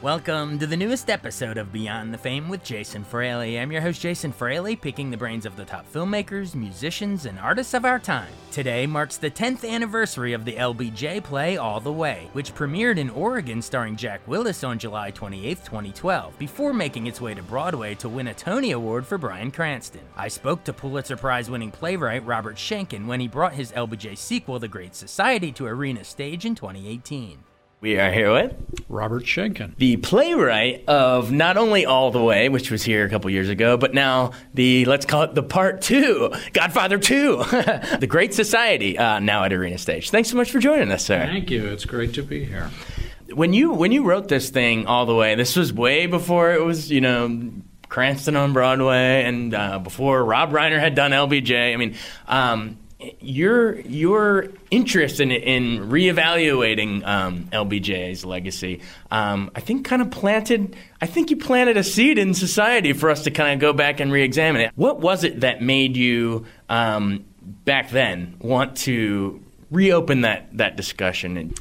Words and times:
Welcome 0.00 0.60
to 0.60 0.66
the 0.68 0.76
newest 0.76 1.10
episode 1.10 1.58
of 1.58 1.72
Beyond 1.72 2.14
the 2.14 2.18
Fame 2.18 2.48
with 2.48 2.62
Jason 2.62 3.02
Fraley. 3.02 3.58
I'm 3.58 3.72
your 3.72 3.80
host, 3.80 4.00
Jason 4.00 4.30
Fraley, 4.30 4.76
picking 4.76 5.10
the 5.10 5.16
brains 5.16 5.44
of 5.44 5.56
the 5.56 5.64
top 5.64 5.92
filmmakers, 5.92 6.54
musicians, 6.54 7.26
and 7.26 7.36
artists 7.36 7.74
of 7.74 7.84
our 7.84 7.98
time. 7.98 8.28
Today 8.52 8.86
marks 8.86 9.16
the 9.16 9.28
10th 9.28 9.68
anniversary 9.68 10.34
of 10.34 10.44
the 10.44 10.52
LBJ 10.52 11.24
play 11.24 11.56
All 11.56 11.80
the 11.80 11.90
Way, 11.90 12.28
which 12.32 12.54
premiered 12.54 12.96
in 12.96 13.10
Oregon 13.10 13.60
starring 13.60 13.96
Jack 13.96 14.20
Willis 14.28 14.62
on 14.62 14.78
July 14.78 15.10
28, 15.10 15.64
2012, 15.64 16.38
before 16.38 16.72
making 16.72 17.08
its 17.08 17.20
way 17.20 17.34
to 17.34 17.42
Broadway 17.42 17.96
to 17.96 18.08
win 18.08 18.28
a 18.28 18.34
Tony 18.34 18.70
Award 18.70 19.04
for 19.04 19.18
Bryan 19.18 19.50
Cranston. 19.50 20.02
I 20.16 20.28
spoke 20.28 20.62
to 20.62 20.72
Pulitzer 20.72 21.16
Prize 21.16 21.50
winning 21.50 21.72
playwright 21.72 22.24
Robert 22.24 22.54
Schenkkan 22.54 23.06
when 23.06 23.18
he 23.18 23.26
brought 23.26 23.54
his 23.54 23.72
LBJ 23.72 24.16
sequel, 24.16 24.60
The 24.60 24.68
Great 24.68 24.94
Society, 24.94 25.50
to 25.50 25.66
Arena 25.66 26.04
Stage 26.04 26.44
in 26.44 26.54
2018. 26.54 27.47
We 27.80 27.96
are 28.00 28.10
here 28.10 28.32
with 28.32 28.56
Robert 28.88 29.22
Schenkkan, 29.22 29.76
the 29.76 29.98
playwright 29.98 30.82
of 30.88 31.30
not 31.30 31.56
only 31.56 31.86
All 31.86 32.10
the 32.10 32.20
Way, 32.20 32.48
which 32.48 32.72
was 32.72 32.82
here 32.82 33.06
a 33.06 33.08
couple 33.08 33.30
years 33.30 33.48
ago, 33.48 33.76
but 33.76 33.94
now 33.94 34.32
the 34.52 34.84
let's 34.86 35.06
call 35.06 35.22
it 35.22 35.36
the 35.36 35.44
part 35.44 35.80
two, 35.80 36.32
Godfather 36.52 36.98
Two, 36.98 37.36
the 38.00 38.08
Great 38.08 38.34
Society, 38.34 38.98
uh, 38.98 39.20
now 39.20 39.44
at 39.44 39.52
Arena 39.52 39.78
Stage. 39.78 40.10
Thanks 40.10 40.28
so 40.28 40.36
much 40.36 40.50
for 40.50 40.58
joining 40.58 40.90
us, 40.90 41.04
sir. 41.04 41.24
Thank 41.24 41.52
you. 41.52 41.66
It's 41.66 41.84
great 41.84 42.14
to 42.14 42.22
be 42.24 42.44
here. 42.44 42.68
When 43.32 43.52
you 43.52 43.72
when 43.72 43.92
you 43.92 44.02
wrote 44.02 44.26
this 44.26 44.50
thing 44.50 44.86
All 44.88 45.06
the 45.06 45.14
Way, 45.14 45.36
this 45.36 45.54
was 45.54 45.72
way 45.72 46.06
before 46.06 46.52
it 46.54 46.64
was 46.64 46.90
you 46.90 47.00
know 47.00 47.52
Cranston 47.88 48.34
on 48.34 48.52
Broadway 48.52 49.22
and 49.22 49.54
uh, 49.54 49.78
before 49.78 50.24
Rob 50.24 50.50
Reiner 50.50 50.80
had 50.80 50.96
done 50.96 51.12
LBJ. 51.12 51.74
I 51.74 51.76
mean. 51.76 51.94
Um, 52.26 52.78
your 53.20 53.78
your 53.80 54.48
interest 54.70 55.20
in 55.20 55.30
in 55.30 55.88
reevaluating 55.88 57.06
um, 57.06 57.44
LBJ's 57.52 58.24
legacy, 58.24 58.80
um, 59.10 59.50
I 59.54 59.60
think, 59.60 59.84
kind 59.84 60.02
of 60.02 60.10
planted. 60.10 60.74
I 61.00 61.06
think 61.06 61.30
you 61.30 61.36
planted 61.36 61.76
a 61.76 61.84
seed 61.84 62.18
in 62.18 62.34
society 62.34 62.92
for 62.92 63.10
us 63.10 63.24
to 63.24 63.30
kind 63.30 63.54
of 63.54 63.60
go 63.60 63.72
back 63.72 64.00
and 64.00 64.10
reexamine 64.10 64.62
it. 64.62 64.72
What 64.74 65.00
was 65.00 65.22
it 65.22 65.40
that 65.40 65.62
made 65.62 65.96
you 65.96 66.46
um, 66.68 67.24
back 67.64 67.90
then 67.90 68.36
want 68.40 68.76
to 68.78 69.40
reopen 69.70 70.22
that 70.22 70.56
that 70.56 70.76
discussion? 70.76 71.54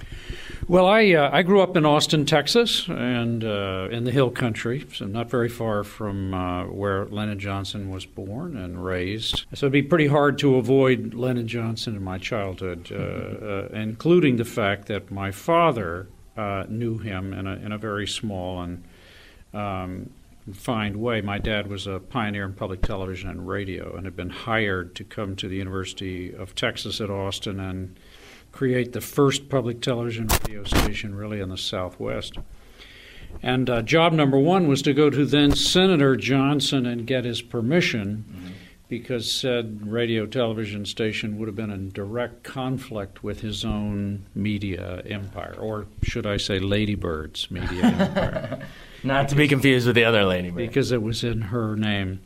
Well, 0.69 0.85
I 0.85 1.13
uh, 1.13 1.29
I 1.31 1.43
grew 1.43 1.61
up 1.61 1.77
in 1.77 1.85
Austin, 1.85 2.25
Texas, 2.25 2.89
and 2.89 3.41
uh, 3.41 3.87
in 3.89 4.03
the 4.03 4.11
Hill 4.11 4.29
Country, 4.31 4.85
so 4.93 5.05
not 5.05 5.29
very 5.29 5.47
far 5.47 5.85
from 5.85 6.33
uh, 6.33 6.65
where 6.65 7.05
Lyndon 7.05 7.39
Johnson 7.39 7.89
was 7.89 8.05
born 8.05 8.57
and 8.57 8.83
raised. 8.83 9.45
So 9.53 9.67
it'd 9.67 9.71
be 9.71 9.81
pretty 9.81 10.07
hard 10.07 10.37
to 10.39 10.57
avoid 10.57 11.13
Lyndon 11.13 11.47
Johnson 11.47 11.95
in 11.95 12.03
my 12.03 12.17
childhood, 12.17 12.91
uh, 12.91 12.95
uh, 12.97 13.67
including 13.71 14.35
the 14.35 14.43
fact 14.43 14.87
that 14.87 15.09
my 15.09 15.31
father 15.31 16.07
uh, 16.35 16.65
knew 16.67 16.97
him 16.97 17.31
in 17.31 17.47
a 17.47 17.55
in 17.55 17.71
a 17.71 17.77
very 17.77 18.05
small 18.05 18.61
and 18.61 18.83
um, 19.53 20.09
refined 20.45 20.97
way. 20.97 21.21
My 21.21 21.37
dad 21.37 21.67
was 21.67 21.87
a 21.87 21.99
pioneer 22.01 22.43
in 22.43 22.51
public 22.51 22.81
television 22.81 23.29
and 23.29 23.47
radio, 23.47 23.95
and 23.95 24.03
had 24.03 24.17
been 24.17 24.31
hired 24.31 24.95
to 24.95 25.05
come 25.05 25.37
to 25.37 25.47
the 25.47 25.55
University 25.55 26.33
of 26.33 26.55
Texas 26.55 26.99
at 26.99 27.09
Austin 27.09 27.57
and 27.61 27.97
create 28.51 28.93
the 28.93 29.01
first 29.01 29.49
public 29.49 29.81
television 29.81 30.27
radio 30.45 30.63
station 30.63 31.15
really 31.15 31.39
in 31.39 31.49
the 31.49 31.57
Southwest. 31.57 32.37
And 33.43 33.69
uh, 33.69 33.81
job 33.81 34.13
number 34.13 34.37
one 34.37 34.67
was 34.67 34.81
to 34.83 34.93
go 34.93 35.09
to 35.09 35.25
then 35.25 35.55
Senator 35.55 36.15
Johnson 36.15 36.85
and 36.85 37.05
get 37.05 37.25
his 37.25 37.41
permission 37.41 38.25
mm-hmm. 38.27 38.47
because 38.89 39.31
said 39.31 39.85
radio 39.85 40.25
television 40.25 40.85
station 40.85 41.37
would 41.37 41.47
have 41.47 41.55
been 41.55 41.69
in 41.69 41.89
direct 41.89 42.43
conflict 42.43 43.23
with 43.23 43.41
his 43.41 43.63
own 43.63 44.25
media 44.33 45.01
empire, 45.05 45.55
or 45.59 45.85
should 46.03 46.25
I 46.25 46.37
say, 46.37 46.59
Ladybird's 46.59 47.51
media 47.51 47.83
empire. 47.83 48.67
Not 49.03 49.29
to 49.29 49.35
be 49.35 49.47
confused 49.47 49.85
with 49.85 49.95
the 49.95 50.05
other 50.05 50.23
Ladybird. 50.23 50.57
Because 50.57 50.91
it 50.91 51.01
was 51.01 51.23
in 51.23 51.41
her 51.41 51.75
name. 51.75 52.21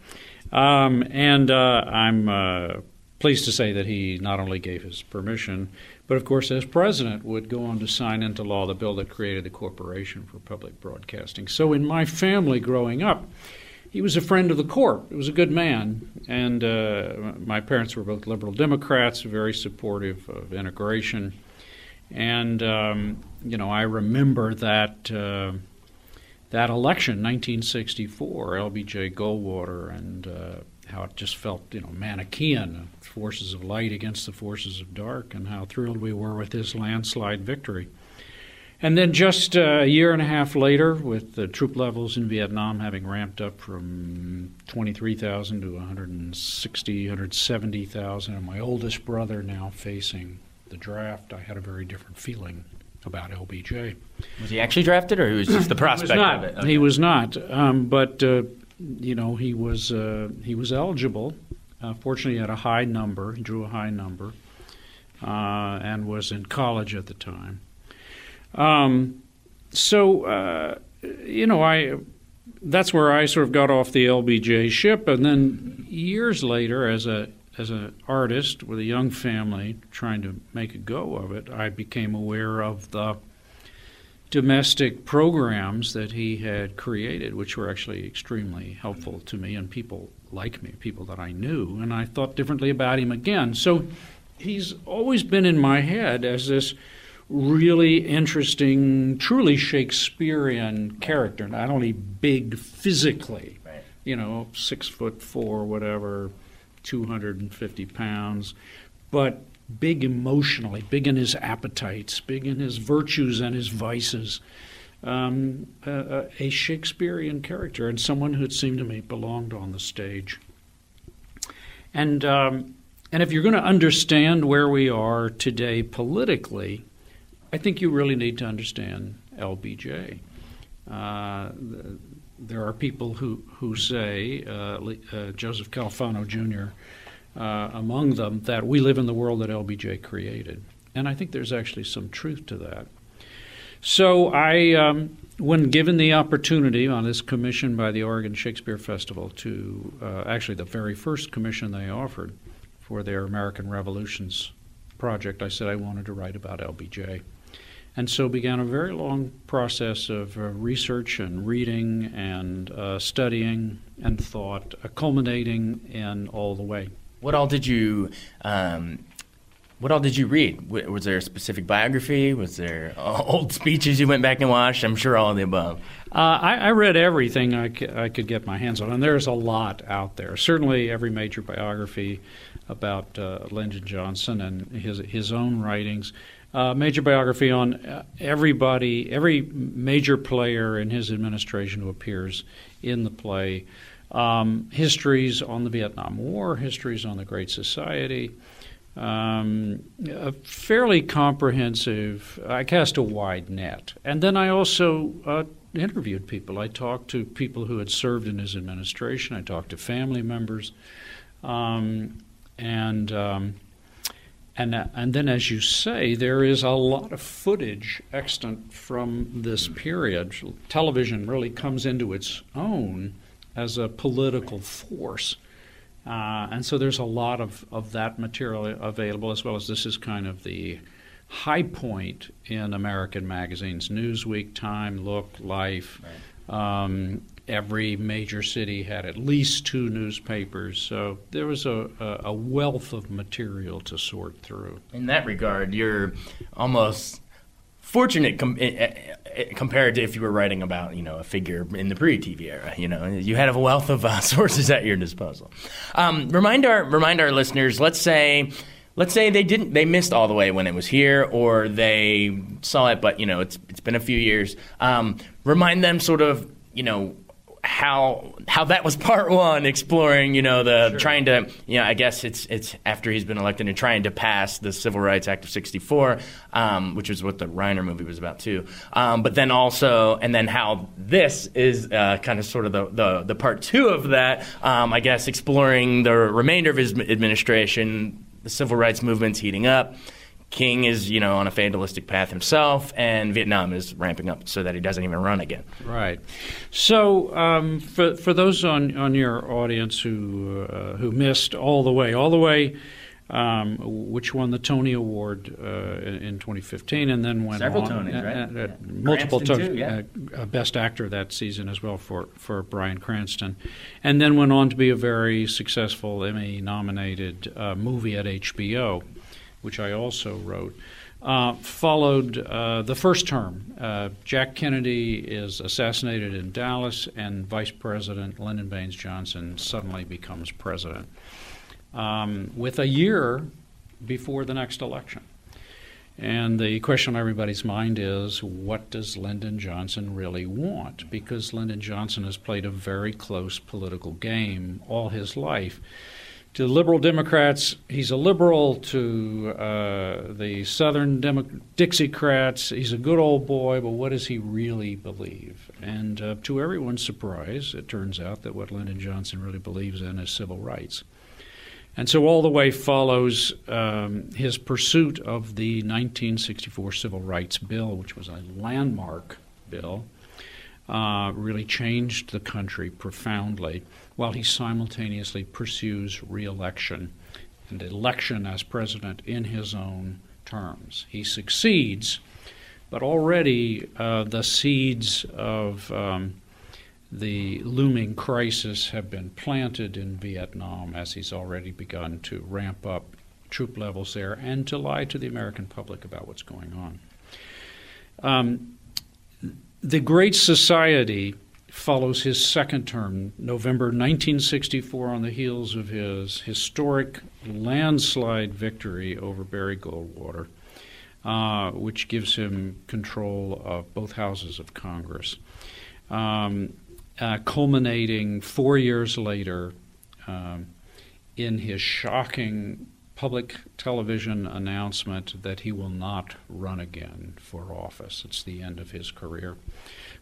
Um, 0.52 1.04
and 1.12 1.50
uh, 1.50 1.84
I'm 1.88 2.30
uh, 2.30 2.82
pleased 3.20 3.46
to 3.46 3.52
say 3.52 3.74
that 3.74 3.86
he 3.86 4.18
not 4.22 4.40
only 4.40 4.60
gave 4.60 4.84
his 4.84 5.02
permission, 5.02 5.70
but 6.12 6.18
of 6.18 6.26
course, 6.26 6.52
as 6.52 6.66
president, 6.66 7.24
would 7.24 7.48
go 7.48 7.64
on 7.64 7.80
to 7.80 7.88
sign 7.88 8.22
into 8.22 8.44
law 8.44 8.68
the 8.68 8.74
bill 8.74 8.96
that 8.96 9.08
created 9.08 9.46
the 9.46 9.50
Corporation 9.50 10.26
for 10.26 10.40
Public 10.40 10.78
Broadcasting. 10.82 11.48
So, 11.48 11.72
in 11.72 11.86
my 11.86 12.04
family 12.04 12.60
growing 12.60 13.02
up, 13.02 13.30
he 13.90 14.02
was 14.02 14.18
a 14.18 14.20
friend 14.20 14.52
of 14.52 14.58
the 14.58 14.66
court. 14.66 15.04
He 15.08 15.16
was 15.16 15.30
a 15.30 15.32
good 15.32 15.52
man, 15.52 16.12
and 16.28 16.66
uh, 16.66 17.14
my 17.38 17.62
parents 17.62 17.96
were 17.96 18.04
both 18.04 18.28
liberal 18.28 18.52
Democrats, 18.52 19.22
very 19.22 19.54
supportive 19.54 20.28
of 20.28 20.54
integration. 20.54 21.32
And 22.14 22.62
um, 22.62 23.22
you 23.46 23.56
know, 23.56 23.72
I 23.72 23.84
remember 23.84 24.54
that 24.56 25.10
uh, 25.10 25.54
that 26.50 26.70
election, 26.70 27.24
1964, 27.24 28.56
LBJ 28.56 29.14
Goldwater, 29.14 29.96
and 29.96 30.28
uh, 30.28 30.56
how 30.92 31.04
it 31.04 31.16
just 31.16 31.36
felt, 31.36 31.62
you 31.72 31.82
know, 31.82 31.90
Manichaean, 31.92 32.90
forces 33.02 33.54
of 33.54 33.64
light 33.64 33.92
against 33.92 34.26
the 34.26 34.32
forces 34.32 34.80
of 34.80 34.94
dark, 34.94 35.34
and 35.34 35.48
how 35.48 35.66
thrilled 35.66 35.98
we 35.98 36.14
were 36.14 36.36
with 36.36 36.54
his 36.54 36.76
landslide 36.76 37.42
victory. 37.42 37.88
And 38.84 38.98
then 38.98 39.14
just 39.14 39.56
a 39.56 39.86
year 39.86 40.12
and 40.12 40.22
a 40.22 40.26
half 40.26 40.56
later, 40.56 40.96
with 40.96 41.36
the 41.36 41.48
troop 41.48 41.76
levels 41.76 42.18
in 42.18 42.28
Vietnam 42.28 42.80
having 42.80 43.06
ramped 43.06 43.40
up 43.40 43.62
from 43.62 44.54
23,000 44.68 45.62
to 45.62 45.74
160, 45.76 47.08
170,000, 47.08 48.34
and 48.34 48.46
my 48.46 48.60
oldest 48.60 49.06
brother 49.06 49.44
now 49.44 49.72
facing 49.74 50.40
the 50.70 50.78
draft, 50.78 51.32
I 51.32 51.40
had 51.40 51.58
a 51.58 51.62
very 51.62 51.86
different 51.86 52.18
feeling 52.18 52.66
about 53.06 53.30
LBJ. 53.30 53.96
Was 54.42 54.50
he 54.50 54.60
actually 54.60 54.84
drafted, 54.84 55.20
or 55.20 55.30
he 55.30 55.36
was 55.36 55.48
just 55.48 55.70
the 55.70 55.76
prospect 55.76 56.20
of 56.20 56.44
it? 56.44 56.58
Okay. 56.58 56.68
He 56.68 56.78
was 56.80 56.98
not. 56.98 57.38
Um, 57.52 57.86
but 57.86 58.24
uh, 58.24 58.44
you 59.00 59.16
know, 59.16 59.36
he 59.36 59.54
was 59.54 59.92
uh, 59.92 60.30
he 60.44 60.56
was 60.56 60.72
eligible. 60.72 61.34
Uh, 61.82 61.94
fortunately, 61.96 62.34
he 62.34 62.40
had 62.40 62.50
a 62.50 62.56
high 62.56 62.86
number. 62.86 63.34
He 63.34 63.42
drew 63.42 63.64
a 63.64 63.68
high 63.68 63.90
number, 63.90 64.34
uh, 65.22 65.80
and 65.82 66.08
was 66.08 66.32
in 66.32 66.46
college 66.46 66.96
at 66.96 67.08
the 67.08 67.14
time. 67.14 67.62
Um, 68.56 69.24
so, 69.72 70.26
uh, 70.26 70.76
you 71.02 71.48
know, 71.48 71.64
I 71.64 71.96
that's 72.62 72.94
where 72.94 73.12
I 73.12 73.26
sort 73.26 73.46
of 73.46 73.52
got 73.52 73.72
off 73.72 73.92
the 73.92 74.06
LBJ 74.06 74.70
ship, 74.72 75.08
and 75.08 75.26
then 75.26 75.86
years 75.90 76.44
later, 76.44 76.88
as 76.88 77.06
a 77.06 77.30
as 77.58 77.70
an 77.70 77.94
artist 78.08 78.64
with 78.64 78.80
a 78.80 78.84
young 78.84 79.10
family 79.10 79.78
trying 79.92 80.22
to 80.22 80.40
make 80.54 80.74
a 80.74 80.78
go 80.78 81.16
of 81.16 81.32
it, 81.32 81.50
I 81.50 81.70
became 81.70 82.16
aware 82.16 82.62
of 82.62 82.92
the 82.92 83.18
domestic 84.32 85.06
programs 85.06 85.94
that 85.94 86.14
he 86.14 86.38
had 86.38 86.78
created, 86.78 87.36
which 87.36 87.58
were 87.58 87.70
actually 87.70 88.08
extremely 88.08 88.74
helpful 88.74 89.20
to 89.20 89.38
me 89.38 89.56
and 89.56 89.70
people 89.70 90.10
like 90.32 90.64
me, 90.64 90.72
people 90.80 91.06
that 91.06 91.20
I 91.20 91.34
knew, 91.34 91.80
and 91.82 91.94
I 91.94 92.06
thought 92.06 92.36
differently 92.36 92.70
about 92.70 92.98
him 92.98 93.12
again. 93.12 93.54
So 93.54 93.86
he's 94.40 94.74
always 94.86 95.22
been 95.22 95.46
in 95.46 95.60
my 95.60 95.82
head 95.82 96.24
as 96.24 96.48
this 96.48 96.74
really 97.30 97.98
interesting, 97.98 99.18
truly 99.18 99.58
Shakespearean 99.58 101.00
character, 101.02 101.48
not 101.48 101.70
only 101.70 101.92
big 101.92 102.58
physically, 102.58 103.60
you 104.06 104.16
know, 104.16 104.48
six 104.54 104.88
foot 104.88 105.22
four, 105.22 105.66
whatever, 105.66 106.32
250 106.84 107.86
pounds, 107.88 108.54
but 109.12 109.44
big 109.80 110.04
emotionally, 110.04 110.84
big 110.90 111.08
in 111.08 111.16
his 111.16 111.36
appetites, 111.36 112.20
big 112.20 112.48
in 112.48 112.60
his 112.60 112.78
virtues 112.78 113.40
and 113.40 113.56
his 113.56 113.68
vices. 113.68 114.42
Um, 115.04 115.68
a, 115.86 116.28
a, 116.40 116.50
Shakespearean 116.50 117.42
character 117.42 117.90
and 117.90 118.00
someone 118.00 118.36
who 118.36 118.44
it 118.44 118.54
seemed 118.54 118.78
to 118.78 118.84
me 118.84 119.02
belonged 119.02 119.52
on 119.52 119.72
the 119.72 119.80
stage. 119.80 120.40
And 121.92 122.24
um, 122.24 122.76
and 123.12 123.22
if 123.22 123.32
you're 123.32 123.44
going 123.44 123.56
to 123.56 123.64
understand 123.64 124.46
where 124.46 124.70
we 124.70 124.90
are 124.90 125.30
today 125.30 125.84
politically, 125.84 126.86
I 127.52 127.58
think 127.58 127.82
you 127.82 127.90
really 127.90 128.16
need 128.16 128.38
to 128.38 128.46
understand 128.46 129.16
LBJ. 129.38 130.20
Uh, 130.90 131.50
there 132.40 132.66
are 132.66 132.74
people 132.74 133.14
who, 133.14 133.44
who 133.56 133.76
say, 133.76 134.44
uh, 134.48 134.80
uh, 135.16 135.32
Joseph 135.34 135.70
Califano 135.72 136.26
Jr., 136.26 136.74
uh, 137.36 137.70
among 137.74 138.16
them, 138.16 138.42
that 138.42 138.66
we 138.66 138.80
live 138.80 138.98
in 138.98 139.06
the 139.06 139.14
world 139.14 139.40
that 139.42 139.50
LBJ 139.50 140.02
created. 140.02 140.64
And 140.94 141.08
I 141.08 141.14
think 141.14 141.32
there's 141.32 141.54
actually 141.54 141.86
some 141.86 142.10
truth 142.10 142.46
to 142.48 142.58
that. 142.58 142.88
So 143.82 144.28
I, 144.32 144.74
um, 144.74 145.18
when 145.40 145.72
given 145.72 145.98
the 145.98 146.14
opportunity 146.14 146.88
on 146.88 147.04
this 147.04 147.22
commission 147.22 147.76
by 147.76 147.92
the 147.92 148.04
Oregon 148.04 148.36
Shakespeare 148.36 148.78
Festival 148.78 149.30
to, 149.38 149.94
uh, 150.02 150.24
actually 150.28 150.56
the 150.56 150.66
very 150.66 150.94
first 150.94 151.32
commission 151.32 151.72
they 151.72 151.90
offered 151.90 152.34
for 152.80 153.02
their 153.02 153.24
American 153.24 153.70
Revolutions 153.70 154.52
project, 155.00 155.42
I 155.42 155.48
said 155.48 155.68
I 155.68 155.76
wanted 155.76 156.06
to 156.06 156.14
write 156.14 156.36
about 156.36 156.60
LBJ. 156.60 157.22
And 157.98 158.10
so 158.10 158.30
began 158.30 158.60
a 158.60 158.66
very 158.66 158.94
long 158.94 159.32
process 159.48 160.10
of 160.10 160.38
uh, 160.38 160.42
research 160.42 161.20
and 161.20 161.46
reading 161.46 162.12
and 162.16 162.72
uh, 162.72 163.00
studying 163.00 163.80
and 164.02 164.24
thought, 164.24 164.76
uh, 164.84 164.88
culminating 164.90 165.82
in 165.92 166.28
All 166.30 166.56
the 166.56 166.64
Way. 166.64 166.90
What 167.22 167.36
all 167.36 167.48
did 167.48 167.66
you 167.66 168.10
um, 168.44 169.00
what 169.82 169.92
all 169.92 170.00
did 170.00 170.16
you 170.16 170.28
read? 170.28 170.70
Was 170.70 171.06
there 171.06 171.18
a 171.18 171.22
specific 171.24 171.66
biography? 171.66 172.36
Was 172.36 172.56
there 172.56 172.94
old 172.98 173.52
speeches 173.52 174.00
you 174.00 174.08
went 174.08 174.22
back 174.22 174.40
and 174.40 174.50
watched? 174.50 174.84
I'm 174.84 174.96
sure 174.96 175.18
all 175.18 175.32
of 175.32 175.38
the 175.38 175.42
above. 175.42 175.80
Uh, 176.12 176.40
I, 176.42 176.56
I, 176.58 176.72
read 176.72 176.96
everything 176.96 177.56
I, 177.56 177.74
c- 177.74 177.88
I 177.88 178.10
could 178.10 178.28
get 178.28 178.46
my 178.46 178.58
hands 178.58 178.80
on, 178.80 178.92
and 178.92 179.02
there's 179.02 179.26
a 179.26 179.32
lot 179.32 179.82
out 179.88 180.18
there. 180.18 180.38
Certainly, 180.38 180.92
every 180.92 181.10
major 181.10 181.42
biography 181.42 182.20
about 182.70 183.18
uh, 183.18 183.48
Lyndon 183.50 183.84
Johnson 183.84 184.42
and 184.42 184.68
his 184.68 185.00
his 185.00 185.32
own 185.32 185.62
writings. 185.62 186.14
Uh, 186.54 186.74
major 186.74 187.02
biography 187.02 187.50
on 187.50 187.74
uh, 187.86 188.04
everybody, 188.20 189.12
every 189.12 189.42
major 189.42 190.18
player 190.18 190.78
in 190.78 190.90
his 190.90 191.12
administration 191.12 191.82
who 191.82 191.90
appears 191.90 192.44
in 192.84 193.04
the 193.04 193.10
play. 193.10 193.66
Um, 194.12 194.70
histories 194.72 195.42
on 195.42 195.64
the 195.64 195.70
Vietnam 195.70 196.18
War, 196.18 196.58
histories 196.58 197.06
on 197.06 197.16
the 197.16 197.24
Great 197.24 197.50
Society, 197.50 198.32
um, 198.98 199.84
a 200.10 200.34
fairly 200.34 201.02
comprehensive. 201.02 202.40
I 202.46 202.66
cast 202.66 202.98
a 202.98 203.02
wide 203.02 203.50
net, 203.50 203.94
and 204.04 204.22
then 204.22 204.36
I 204.36 204.50
also 204.50 205.14
uh, 205.26 205.44
interviewed 205.74 206.28
people. 206.28 206.60
I 206.60 206.68
talked 206.68 207.10
to 207.12 207.24
people 207.24 207.66
who 207.66 207.78
had 207.78 207.90
served 207.90 208.28
in 208.28 208.40
his 208.40 208.56
administration. 208.56 209.36
I 209.36 209.42
talked 209.42 209.70
to 209.70 209.78
family 209.78 210.22
members, 210.22 210.74
um, 211.42 212.18
and 212.58 213.12
um, 213.14 213.56
and 214.58 214.76
and 214.94 215.14
then, 215.14 215.30
as 215.30 215.50
you 215.50 215.62
say, 215.62 216.16
there 216.16 216.44
is 216.44 216.64
a 216.64 216.72
lot 216.72 217.14
of 217.14 217.22
footage 217.22 218.04
extant 218.12 218.74
from 218.74 219.32
this 219.34 219.70
period. 219.70 220.36
Television 220.68 221.28
really 221.28 221.50
comes 221.50 221.86
into 221.86 222.12
its 222.12 222.42
own 222.56 223.14
as 223.56 223.78
a 223.78 223.88
political 223.88 224.60
force. 224.60 225.36
Uh, 226.06 226.48
and 226.52 226.66
so 226.66 226.78
there's 226.78 227.00
a 227.00 227.04
lot 227.04 227.40
of, 227.40 227.66
of 227.72 227.92
that 227.92 228.18
material 228.18 228.66
available, 228.66 229.32
as 229.32 229.44
well 229.44 229.56
as 229.56 229.68
this 229.68 229.86
is 229.86 229.98
kind 229.98 230.28
of 230.28 230.44
the 230.44 230.80
high 231.28 231.64
point 231.64 232.34
in 232.48 232.74
American 232.74 233.28
magazines 233.28 233.90
Newsweek, 233.90 234.54
Time, 234.54 234.98
Look, 235.04 235.30
Life. 235.40 236.02
Right. 236.04 236.84
Um, 236.84 237.22
every 237.48 237.96
major 237.96 238.42
city 238.42 238.84
had 238.84 239.06
at 239.06 239.18
least 239.18 239.66
two 239.66 239.90
newspapers, 239.90 240.82
so 240.82 241.18
there 241.32 241.46
was 241.46 241.66
a, 241.66 241.90
a 242.24 242.34
wealth 242.34 242.94
of 242.94 243.10
material 243.10 243.80
to 243.82 243.98
sort 243.98 244.42
through. 244.42 244.80
In 244.94 245.06
that 245.06 245.26
regard, 245.26 245.74
you're 245.74 246.14
almost 246.54 247.21
fortunate 247.92 248.40
com- 248.40 248.58
eh, 248.58 248.70
eh, 248.78 249.16
eh, 249.26 249.54
compared 249.54 249.96
to 249.96 250.02
if 250.02 250.16
you 250.16 250.22
were 250.22 250.32
writing 250.32 250.64
about 250.64 250.96
you 250.96 251.04
know 251.04 251.18
a 251.18 251.24
figure 251.24 251.68
in 251.76 251.90
the 251.90 251.96
pre-TV 251.96 252.50
era. 252.50 252.74
You 252.78 252.88
know, 252.88 253.06
you 253.06 253.36
had 253.36 253.50
a 253.50 253.60
wealth 253.60 253.90
of 253.90 254.06
uh, 254.06 254.20
sources 254.36 254.72
at 254.72 254.86
your 254.86 254.96
disposal. 254.96 255.52
Um, 255.94 256.30
remind 256.30 256.66
our 256.66 256.86
remind 256.86 257.20
our 257.22 257.32
listeners. 257.32 257.80
Let's 257.80 258.02
say. 258.02 258.52
Let's 258.98 259.14
say 259.14 259.30
they 259.30 259.44
didn't, 259.44 259.72
they 259.72 259.86
missed 259.86 260.12
all 260.12 260.28
the 260.28 260.34
way 260.34 260.52
when 260.52 260.68
it 260.68 260.74
was 260.74 260.86
here, 260.86 261.24
or 261.24 261.70
they 261.70 262.38
saw 262.62 262.90
it, 262.90 263.00
but 263.00 263.22
you 263.22 263.26
know 263.26 263.40
it's 263.40 263.58
it's 263.70 263.80
been 263.80 263.96
a 263.96 264.02
few 264.02 264.18
years. 264.18 264.58
Um, 264.82 265.16
remind 265.46 265.82
them 265.82 266.02
sort 266.02 266.20
of, 266.20 266.52
you 266.74 266.84
know, 266.84 267.16
how 267.64 268.34
how 268.48 268.66
that 268.66 268.84
was 268.84 268.96
part 268.96 269.30
one, 269.30 269.66
exploring 269.66 270.34
you 270.34 270.42
know 270.42 270.64
the 270.64 270.90
sure. 270.92 271.00
trying 271.00 271.26
to 271.26 271.50
you 271.68 271.80
know 271.80 271.84
I 271.84 271.94
guess 271.94 272.24
it's 272.24 272.46
it's 272.48 272.76
after 272.86 273.12
he's 273.12 273.26
been 273.26 273.38
elected 273.38 273.68
and 273.68 273.78
trying 273.78 274.04
to 274.04 274.12
pass 274.12 274.60
the 274.60 274.74
Civil 274.74 275.00
Rights 275.00 275.28
Act 275.28 275.44
of 275.44 275.52
'64, 275.52 276.20
um, 276.54 276.96
which 276.96 277.10
is 277.10 277.24
what 277.24 277.38
the 277.38 277.46
Reiner 277.46 277.84
movie 277.84 278.04
was 278.04 278.18
about 278.18 278.40
too. 278.40 278.66
Um, 278.94 279.22
but 279.22 279.36
then 279.36 279.52
also 279.52 280.18
and 280.18 280.34
then 280.34 280.48
how 280.48 280.90
this 280.98 281.48
is 281.54 281.92
uh, 281.92 282.18
kind 282.18 282.40
of 282.40 282.46
sort 282.46 282.66
of 282.66 282.72
the, 282.72 282.86
the, 282.88 283.24
the 283.24 283.36
part 283.36 283.62
two 283.62 283.90
of 283.90 284.10
that. 284.10 284.46
Um, 284.64 284.92
I 284.94 285.00
guess 285.00 285.28
exploring 285.28 286.04
the 286.04 286.14
remainder 286.14 286.72
of 286.72 286.78
his 286.78 286.94
administration, 286.94 288.26
the 288.44 288.50
civil 288.50 288.76
rights 288.78 289.04
movement's 289.04 289.40
heating 289.40 289.68
up. 289.68 289.96
King 290.52 290.84
is, 290.84 291.10
you 291.10 291.22
know, 291.22 291.38
on 291.38 291.48
a 291.48 291.52
fatalistic 291.52 292.08
path 292.08 292.30
himself, 292.30 292.92
and 292.98 293.34
Vietnam 293.34 293.72
is 293.72 293.94
ramping 293.96 294.30
up 294.30 294.48
so 294.50 294.62
that 294.64 294.76
he 294.76 294.82
doesn't 294.82 295.04
even 295.04 295.20
run 295.20 295.40
again. 295.40 295.64
Right. 295.84 296.20
So, 296.70 297.36
um, 297.36 297.80
for 297.80 298.16
for 298.16 298.34
those 298.34 298.64
on 298.66 298.98
on 298.98 299.16
your 299.16 299.50
audience 299.50 300.02
who 300.02 300.68
uh, 300.70 300.98
who 300.98 301.12
missed 301.12 301.56
all 301.56 301.84
the 301.84 301.92
way, 301.92 302.14
all 302.14 302.30
the 302.30 302.40
way. 302.40 302.78
Um, 303.30 303.78
which 304.12 304.34
won 304.34 304.52
the 304.52 304.60
Tony 304.60 304.92
Award 304.92 305.56
uh, 305.58 306.02
in 306.06 306.38
2015, 306.40 307.10
and 307.10 307.24
then 307.24 307.46
went 307.46 307.60
several 307.60 307.84
on, 307.84 308.08
Tonys, 308.08 308.26
right? 308.26 308.70
Yeah. 308.70 308.76
multiple 308.86 309.40
Tonys, 309.40 309.78
yeah. 309.78 310.02
Uh, 310.38 310.46
Best 310.46 310.76
Actor 310.76 311.08
that 311.08 311.32
season 311.32 311.70
as 311.70 311.82
well 311.82 311.96
for 311.96 312.28
for 312.36 312.62
Bryan 312.62 312.98
Cranston, 312.98 313.56
and 314.04 314.20
then 314.20 314.36
went 314.36 314.52
on 314.52 314.70
to 314.70 314.76
be 314.76 314.90
a 314.90 314.98
very 314.98 315.48
successful 315.48 316.26
Emmy-nominated 316.26 317.54
uh, 317.56 317.74
movie 317.74 318.18
at 318.18 318.26
HBO 318.26 319.02
which 319.62 319.80
I 319.80 319.92
also 319.92 320.38
wrote, 320.38 320.76
uh, 321.22 321.54
followed 321.54 322.38
uh, 322.38 322.82
the 322.82 322.96
first 322.96 323.28
term. 323.28 323.74
Uh, 323.80 324.10
Jack 324.24 324.56
Kennedy 324.56 325.20
is 325.20 325.60
assassinated 325.62 326.34
in 326.34 326.52
Dallas, 326.52 327.08
and 327.16 327.46
Vice 327.46 327.72
President 327.72 328.40
Lyndon 328.40 328.70
Baines 328.70 328.96
Johnson 328.96 329.58
suddenly 329.58 330.04
becomes 330.04 330.52
president 330.52 331.08
um, 331.94 332.52
with 332.56 332.80
a 332.80 332.88
year 332.88 333.44
before 334.06 334.46
the 334.46 334.54
next 334.54 334.82
election. 334.82 335.24
And 336.18 336.60
the 336.60 336.80
question 336.82 337.16
on 337.16 337.20
everybody's 337.20 337.66
mind 337.66 337.98
is 337.98 338.44
what 338.44 338.90
does 338.90 339.18
Lyndon 339.18 339.58
Johnson 339.58 340.14
really 340.14 340.46
want? 340.46 341.10
Because 341.10 341.54
Lyndon 341.54 341.82
Johnson 341.82 342.24
has 342.26 342.38
played 342.38 342.66
a 342.66 342.70
very 342.70 343.14
close 343.14 343.58
political 343.60 344.12
game 344.12 344.82
all 344.88 345.10
his 345.10 345.38
life 345.38 345.80
to 346.54 346.64
the 346.64 346.74
liberal 346.74 347.00
Democrats, 347.00 347.78
he's 347.88 348.12
a 348.12 348.18
liberal. 348.18 348.76
To 348.76 349.52
uh, 349.58 350.34
the 350.34 350.64
Southern 350.66 351.22
Demo- 351.22 351.48
Dixiecrats, 351.78 352.76
he's 352.76 352.92
a 352.92 352.98
good 352.98 353.20
old 353.20 353.48
boy, 353.48 353.80
but 353.80 353.90
what 353.90 354.10
does 354.10 354.28
he 354.28 354.38
really 354.38 354.96
believe? 354.96 355.72
And 355.82 356.22
uh, 356.22 356.36
to 356.44 356.62
everyone's 356.62 357.04
surprise, 357.04 357.74
it 357.74 357.88
turns 357.88 358.20
out 358.20 358.42
that 358.42 358.54
what 358.54 358.70
Lyndon 358.70 359.00
Johnson 359.00 359.42
really 359.42 359.60
believes 359.60 360.02
in 360.02 360.20
is 360.20 360.30
civil 360.30 360.58
rights. 360.58 361.04
And 361.96 362.10
so 362.10 362.26
all 362.26 362.42
the 362.42 362.50
way 362.50 362.72
follows 362.72 363.54
um, 363.68 364.32
his 364.32 364.58
pursuit 364.58 365.20
of 365.20 365.56
the 365.56 365.78
1964 365.78 366.92
Civil 366.94 367.22
Rights 367.22 367.58
Bill, 367.58 367.96
which 367.96 368.16
was 368.16 368.28
a 368.28 368.42
landmark 368.56 369.38
bill, 369.70 370.06
uh, 370.90 371.32
really 371.34 371.64
changed 371.64 372.32
the 372.32 372.40
country 372.40 372.90
profoundly 372.90 373.84
while 374.22 374.34
he 374.34 374.44
simultaneously 374.44 375.44
pursues 375.44 376.22
reelection 376.22 377.12
and 377.72 377.82
election 377.82 378.46
as 378.46 378.62
president 378.62 379.20
in 379.26 379.46
his 379.46 379.74
own 379.74 380.20
terms. 380.46 381.08
He 381.10 381.24
succeeds, 381.24 382.20
but 382.92 383.02
already 383.02 383.90
uh, 383.98 384.26
the 384.26 384.44
seeds 384.44 385.26
of 385.36 385.92
um, 385.92 386.36
the 387.12 387.64
looming 387.64 388.14
crisis 388.14 388.92
have 388.92 389.10
been 389.10 389.32
planted 389.32 389.98
in 389.98 390.18
Vietnam 390.18 390.94
as 390.94 391.14
he's 391.14 391.34
already 391.34 391.72
begun 391.72 392.20
to 392.20 392.46
ramp 392.48 392.86
up 392.86 393.18
troop 393.50 393.76
levels 393.76 394.14
there 394.14 394.34
and 394.34 394.68
to 394.68 394.78
lie 394.78 395.04
to 395.06 395.18
the 395.18 395.26
American 395.26 395.66
public 395.66 396.06
about 396.06 396.28
what's 396.28 396.44
going 396.44 396.74
on. 396.74 397.00
Um, 398.22 398.78
the 399.82 400.00
Great 400.00 400.36
Society 400.36 401.34
follows 401.72 402.24
his 402.24 402.46
second 402.46 402.86
term, 402.86 403.32
November 403.38 403.86
1964, 403.86 405.08
on 405.08 405.22
the 405.22 405.32
heels 405.32 405.74
of 405.74 405.88
his 405.88 406.42
historic 406.42 407.22
landslide 407.48 408.54
victory 408.54 409.18
over 409.18 409.46
Barry 409.46 409.78
Goldwater, 409.78 410.48
uh, 411.24 411.72
which 411.72 412.10
gives 412.10 412.36
him 412.36 412.82
control 412.88 413.62
of 413.64 413.94
both 413.94 414.12
houses 414.12 414.60
of 414.60 414.74
Congress. 414.74 415.38
Um, 416.10 416.74
uh, 417.20 417.38
culminating 417.46 418.42
four 418.42 418.78
years 418.78 419.18
later 419.18 419.72
um, 420.28 420.68
in 421.38 421.60
his 421.60 421.82
shocking 421.82 422.88
public 423.16 423.56
television 423.78 424.46
announcement 424.48 425.42
that 425.44 425.62
he 425.62 425.72
will 425.72 425.90
not 425.90 426.36
run 426.50 426.80
again 426.80 427.36
for 427.40 427.72
office. 427.72 428.24
It's 428.26 428.44
the 428.44 428.62
end 428.62 428.80
of 428.80 428.92
his 428.92 429.12
career. 429.12 429.58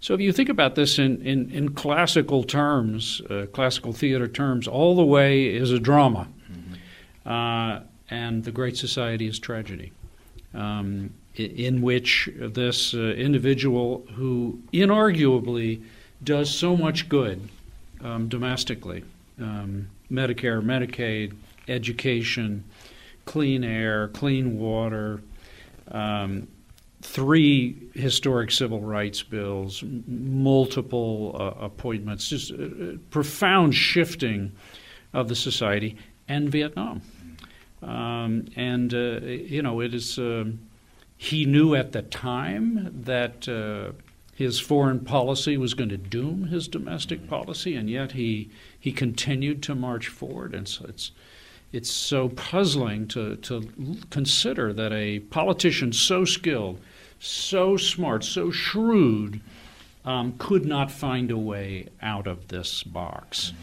So 0.01 0.13
if 0.13 0.22
you 0.22 0.32
think 0.32 0.50
about 0.50 0.75
this 0.75 0.98
in, 0.98 1.22
in, 1.22 1.51
in 1.51 1.74
classical 1.74 2.44
terms, 2.44 3.22
uh, 3.29 3.48
classical 3.51 3.91
theater 3.91 4.27
terms, 4.27 4.68
all 4.68 4.96
the 4.96 5.06
way 5.06 5.48
is 5.48 5.72
a 5.72 5.79
drama. 5.79 6.27
Mm-hmm. 6.51 7.29
Uh, 7.29 7.82
and 8.10 8.44
the 8.44 8.51
Great 8.51 8.77
Society 8.77 9.27
is 9.27 9.39
tragedy. 9.39 9.91
Um, 10.53 11.13
in 11.36 11.82
which 11.82 12.29
this 12.36 12.94
uh, 12.94 12.98
individual 12.98 14.06
who 14.15 14.60
inarguably 14.74 15.82
does 16.24 16.53
so 16.53 16.75
much 16.75 17.08
good 17.08 17.48
um, 18.01 18.27
domestically 18.27 19.03
um, 19.39 19.88
Medicare, 20.12 20.62
Medicaid, 20.62 21.34
education, 21.68 22.63
clean 23.25 23.63
air, 23.63 24.10
clean 24.10 24.60
water, 24.60 25.22
um, 25.89 26.48
three 27.01 27.89
historic 27.94 28.51
civil 28.51 28.82
rights 28.82 29.24
bills, 29.24 29.84
multiple 30.08 31.36
uh, 31.39 31.65
appointments, 31.65 32.29
just 32.29 32.51
uh, 32.51 32.98
profound 33.10 33.74
shifting 33.74 34.51
of 35.13 35.27
the 35.27 35.36
society, 35.36 35.96
and 36.27 36.50
Vietnam. 36.50 37.01
Um, 37.82 38.46
and, 38.56 38.94
uh, 38.94 39.22
you 39.22 39.62
know, 39.62 39.79
it 39.79 39.94
is, 39.94 40.20
uh, 40.20 40.46
he 41.18 41.46
knew 41.46 41.75
at 41.75 41.94
the 41.94 42.01
time 42.01 42.91
that 43.03 43.48
uh, 43.48 43.94
his 44.36 44.60
foreign 44.60 45.00
policy 45.00 45.58
was 45.58 45.74
going 45.74 45.89
to 45.89 45.98
doom 45.98 46.48
his 46.48 46.68
domestic 46.68 47.27
policy, 47.27 47.75
and 47.75 47.89
yet 47.89 48.12
he, 48.12 48.50
he 48.79 48.91
continued 48.91 49.63
to 49.63 49.75
march 49.75 50.08
forward. 50.10 50.53
And 50.53 50.68
so 50.68 50.86
it's, 50.89 51.12
it's 51.71 51.91
so 51.91 52.29
puzzling 52.29 53.07
to, 53.09 53.35
to 53.38 53.69
consider 54.09 54.73
that 54.73 54.91
a 54.91 55.19
politician 55.19 55.93
so 55.93 56.25
skilled, 56.25 56.79
so 57.19 57.77
smart, 57.77 58.23
so 58.23 58.51
shrewd, 58.51 59.39
um, 60.05 60.33
could 60.38 60.65
not 60.65 60.91
find 60.91 61.29
a 61.29 61.38
way 61.38 61.88
out 62.01 62.25
of 62.25 62.47
this 62.47 62.83
box. 62.83 63.53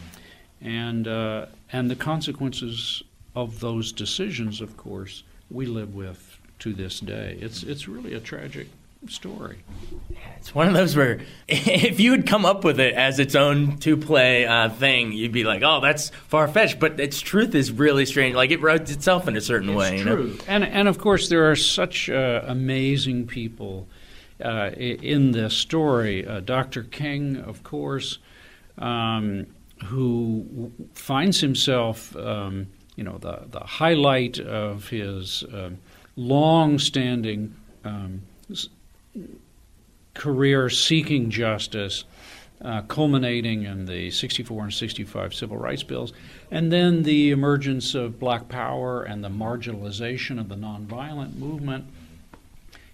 And, 0.61 1.07
uh, 1.07 1.47
and 1.71 1.89
the 1.89 1.95
consequences 1.95 3.03
of 3.35 3.59
those 3.59 3.91
decisions, 3.91 4.61
of 4.61 4.77
course, 4.77 5.23
we 5.51 5.65
live 5.65 5.93
with 5.93 6.39
to 6.59 6.73
this 6.73 6.99
day. 6.99 7.37
It's, 7.41 7.63
it's 7.63 7.87
really 7.87 8.13
a 8.13 8.19
tragic 8.19 8.67
story. 9.07 9.63
It's 10.37 10.53
one 10.55 10.67
of 10.67 10.73
those 10.73 10.95
where 10.95 11.19
if 11.47 11.99
you 11.99 12.11
had 12.11 12.27
come 12.27 12.45
up 12.45 12.63
with 12.63 12.79
it 12.79 12.93
as 12.93 13.19
its 13.19 13.35
own 13.35 13.77
two 13.77 13.97
play 13.97 14.45
uh, 14.45 14.69
thing, 14.69 15.11
you'd 15.11 15.31
be 15.31 15.43
like, 15.43 15.61
oh, 15.63 15.81
that's 15.81 16.09
far 16.27 16.47
fetched. 16.47 16.79
But 16.79 16.99
its 16.99 17.19
truth 17.19 17.55
is 17.55 17.71
really 17.71 18.05
strange. 18.05 18.35
Like 18.35 18.51
it 18.51 18.61
wrote 18.61 18.89
itself 18.89 19.27
in 19.27 19.35
a 19.35 19.41
certain 19.41 19.69
it's 19.69 19.77
way. 19.77 20.01
True. 20.01 20.27
You 20.27 20.33
know? 20.33 20.39
And, 20.47 20.63
and 20.63 20.87
of 20.87 20.99
course, 20.99 21.29
there 21.29 21.51
are 21.51 21.55
such 21.55 22.09
uh, 22.09 22.41
amazing 22.45 23.27
people 23.27 23.87
uh, 24.43 24.71
in 24.77 25.31
this 25.31 25.55
story. 25.55 26.25
Uh, 26.25 26.39
Dr. 26.39 26.83
King, 26.83 27.37
of 27.37 27.63
course, 27.63 28.19
um, 28.77 29.47
who 29.85 30.71
finds 30.93 31.41
himself. 31.41 32.15
Um, 32.15 32.67
you 32.95 33.03
know, 33.03 33.19
the, 33.19 33.43
the 33.51 33.59
highlight 33.59 34.39
of 34.39 34.89
his 34.89 35.43
um, 35.53 35.77
long-standing 36.15 37.55
um, 37.85 38.23
career 40.13 40.69
seeking 40.69 41.29
justice, 41.29 42.03
uh, 42.61 42.81
culminating 42.83 43.63
in 43.63 43.85
the 43.85 44.09
64 44.09 44.63
and 44.63 44.73
65 44.73 45.33
civil 45.33 45.57
rights 45.57 45.83
bills, 45.83 46.11
and 46.49 46.71
then 46.71 47.03
the 47.03 47.29
emergence 47.29 47.93
of 47.93 48.19
black 48.19 48.49
power 48.49 49.03
and 49.03 49.23
the 49.23 49.29
marginalization 49.29 50.39
of 50.39 50.49
the 50.49 50.55
nonviolent 50.55 51.35
movement. 51.35 51.85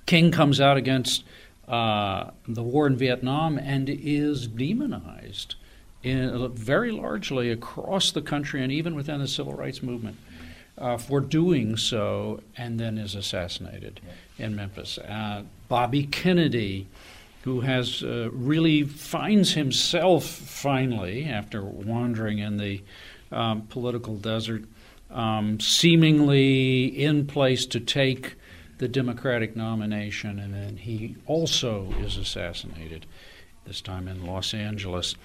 King 0.06 0.32
comes 0.32 0.60
out 0.60 0.76
against 0.76 1.24
uh, 1.68 2.32
the 2.46 2.62
war 2.62 2.88
in 2.88 2.98
Vietnam 2.98 3.58
and 3.58 3.90
is 3.90 4.48
demonized 4.48 5.56
in, 6.04 6.52
very 6.54 6.92
largely 6.92 7.50
across 7.50 8.12
the 8.12 8.22
country 8.22 8.62
and 8.62 8.72
even 8.72 8.96
within 8.96 9.20
the 9.20 9.28
civil 9.28 9.54
rights 9.54 9.82
movement 9.82 10.18
uh, 10.78 10.98
for 10.98 11.20
doing 11.20 11.78
so, 11.78 12.42
and 12.58 12.80
then 12.80 12.98
is 12.98 13.16
assassinated 13.16 14.00
yeah. 14.38 14.46
in 14.46 14.56
Memphis. 14.56 14.98
Uh, 14.98 15.44
Bobby 15.68 16.06
Kennedy, 16.06 16.88
who 17.44 17.62
has 17.62 18.04
uh, 18.04 18.30
really 18.32 18.84
finds 18.84 19.54
himself 19.54 20.26
finally 20.26 21.26
after 21.26 21.64
wandering 21.64 22.40
in 22.40 22.58
the 22.58 22.82
um, 23.32 23.62
political 23.64 24.16
desert, 24.16 24.64
um, 25.12 25.60
seemingly 25.60 26.86
in 26.86 27.28
place 27.28 27.66
to 27.68 27.80
take 27.80 28.36
the 28.80 28.88
Democratic 28.88 29.56
nomination, 29.56 30.40
and 30.40 30.54
then 30.54 30.78
he 30.78 31.16
also 31.26 31.94
is 32.02 32.18
assassinated 32.18 33.06
this 33.66 33.82
time 33.82 34.08
in 34.08 34.26
Los 34.26 34.54
Angeles. 34.54 35.16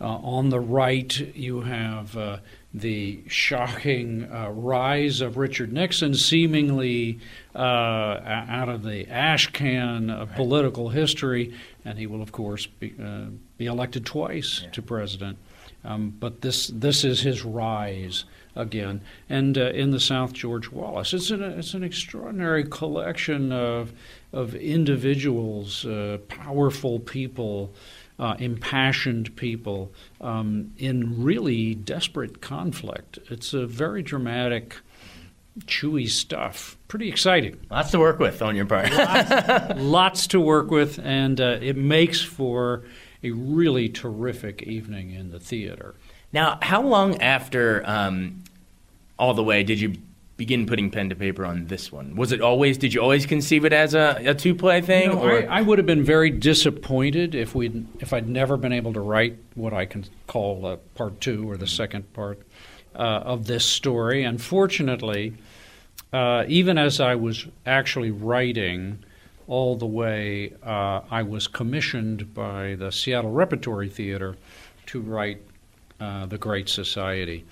Uh, 0.00 0.18
on 0.18 0.50
the 0.50 0.60
right, 0.60 1.18
you 1.34 1.62
have 1.62 2.16
uh, 2.16 2.38
the 2.74 3.22
shocking 3.28 4.30
uh, 4.30 4.50
rise 4.50 5.20
of 5.20 5.36
Richard 5.36 5.72
Nixon, 5.72 6.14
seemingly 6.14 7.18
uh, 7.54 7.58
out 7.58 8.68
of 8.68 8.82
the 8.82 9.08
ash 9.08 9.46
can 9.52 10.10
of 10.10 10.34
political 10.34 10.90
history, 10.90 11.54
and 11.84 11.98
he 11.98 12.06
will, 12.06 12.20
of 12.20 12.30
course, 12.30 12.66
be, 12.66 12.94
uh, 13.02 13.26
be 13.56 13.66
elected 13.66 14.04
twice 14.04 14.62
yeah. 14.62 14.70
to 14.70 14.82
president. 14.82 15.38
Um, 15.84 16.14
but 16.18 16.42
this 16.42 16.66
this 16.68 17.04
is 17.04 17.20
his 17.20 17.44
rise 17.44 18.24
again. 18.56 19.00
And 19.30 19.56
uh, 19.56 19.70
in 19.70 19.90
the 19.90 20.00
South, 20.00 20.32
George 20.32 20.70
Wallace. 20.70 21.14
It's 21.14 21.30
an 21.30 21.42
it's 21.42 21.74
an 21.74 21.84
extraordinary 21.84 22.64
collection 22.64 23.52
of 23.52 23.92
of 24.32 24.54
individuals, 24.54 25.86
uh, 25.86 26.18
powerful 26.28 26.98
people, 26.98 27.72
uh, 28.18 28.34
impassioned 28.38 29.34
people 29.36 29.92
um, 30.20 30.72
in 30.76 31.22
really 31.22 31.74
desperate 31.74 32.40
conflict. 32.40 33.18
It's 33.30 33.52
a 33.52 33.66
very 33.66 34.02
dramatic 34.02 34.76
chewy 35.60 36.08
stuff. 36.08 36.76
Pretty 36.88 37.08
exciting. 37.08 37.58
Lots 37.70 37.90
to 37.92 37.98
work 37.98 38.18
with 38.18 38.42
on 38.42 38.56
your 38.56 38.66
part. 38.66 38.92
lots, 38.92 39.72
lots, 39.80 40.26
to 40.28 40.40
work 40.40 40.70
with, 40.70 40.98
and 40.98 41.40
uh, 41.40 41.58
it 41.60 41.76
makes 41.76 42.22
for 42.22 42.84
a 43.22 43.30
really 43.30 43.88
terrific 43.88 44.62
evening 44.62 45.10
in 45.10 45.30
the 45.30 45.40
theater. 45.40 45.94
Now, 46.32 46.58
how 46.62 46.82
long 46.82 47.20
after 47.20 47.82
um, 47.86 48.44
All 49.18 49.34
the 49.34 49.42
Way 49.42 49.62
did 49.62 49.80
you 49.80 49.94
begin 50.38 50.66
putting 50.66 50.88
pen 50.90 51.10
to 51.10 51.16
paper 51.16 51.44
on 51.44 51.66
this 51.66 51.92
one? 51.92 52.16
Was 52.16 52.32
it 52.32 52.40
always? 52.40 52.78
Did 52.78 52.94
you 52.94 53.02
always 53.02 53.26
conceive 53.26 53.66
it 53.66 53.72
as 53.74 53.92
a, 53.92 54.16
a 54.24 54.34
two 54.34 54.54
play 54.54 54.80
thing? 54.80 55.10
You 55.10 55.16
know, 55.16 55.26
I, 55.26 55.58
I, 55.58 55.60
would 55.60 55.78
have 55.78 55.86
been 55.86 56.04
very 56.04 56.30
disappointed 56.30 57.34
if 57.34 57.54
we 57.54 57.84
if 57.98 58.14
I'd 58.14 58.28
never 58.28 58.56
been 58.56 58.72
able 58.72 58.94
to 58.94 59.00
write 59.00 59.36
what 59.54 59.74
I 59.74 59.84
can 59.84 60.06
call 60.26 60.66
a 60.66 60.78
part 60.78 61.20
two 61.20 61.50
or 61.50 61.58
the 61.58 61.66
second 61.66 62.10
part 62.14 62.40
uh, 62.94 63.02
of 63.02 63.46
this 63.46 63.66
story. 63.66 64.24
Unfortunately, 64.24 65.34
uh, 66.12 66.44
even 66.48 66.78
as 66.78 67.00
I 67.00 67.16
was 67.16 67.46
actually 67.66 68.12
writing 68.12 69.04
all 69.48 69.76
the 69.76 69.86
way, 69.86 70.54
uh, 70.62 71.00
I 71.10 71.22
was 71.22 71.48
commissioned 71.48 72.32
by 72.32 72.76
the 72.76 72.92
Seattle 72.92 73.32
Repertory 73.32 73.88
Theater 73.88 74.36
to 74.86 75.00
write 75.00 75.42
uh, 75.98 76.26
The 76.26 76.38
Great 76.38 76.68
Society. 76.68 77.44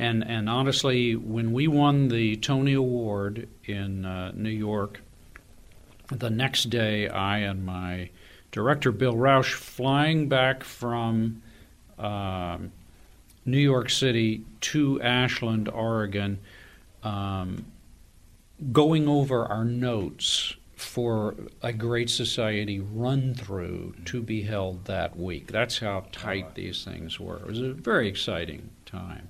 And 0.00 0.26
and 0.26 0.48
honestly, 0.48 1.14
when 1.14 1.52
we 1.52 1.68
won 1.68 2.08
the 2.08 2.36
Tony 2.36 2.72
Award 2.72 3.46
in 3.66 4.06
uh, 4.06 4.32
New 4.34 4.48
York, 4.48 5.02
the 6.08 6.30
next 6.30 6.70
day, 6.70 7.06
I 7.06 7.40
and 7.40 7.66
my 7.66 8.08
director 8.50 8.92
Bill 8.92 9.14
Rauch 9.14 9.52
flying 9.52 10.26
back 10.26 10.64
from 10.64 11.42
uh, 11.98 12.56
New 13.44 13.58
York 13.58 13.90
City 13.90 14.42
to 14.62 15.02
Ashland, 15.02 15.68
Oregon, 15.68 16.38
um, 17.02 17.66
going 18.72 19.06
over 19.06 19.44
our 19.44 19.66
notes 19.66 20.56
for 20.76 21.34
a 21.62 21.74
Great 21.74 22.08
Society 22.08 22.80
run 22.80 23.34
through 23.34 23.96
to 24.06 24.22
be 24.22 24.40
held 24.40 24.86
that 24.86 25.14
week. 25.18 25.52
That's 25.52 25.78
how 25.78 26.06
tight 26.10 26.54
these 26.54 26.84
things 26.84 27.20
were. 27.20 27.36
It 27.36 27.46
was 27.46 27.60
a 27.60 27.74
very 27.74 28.08
exciting 28.08 28.70
time. 28.86 29.29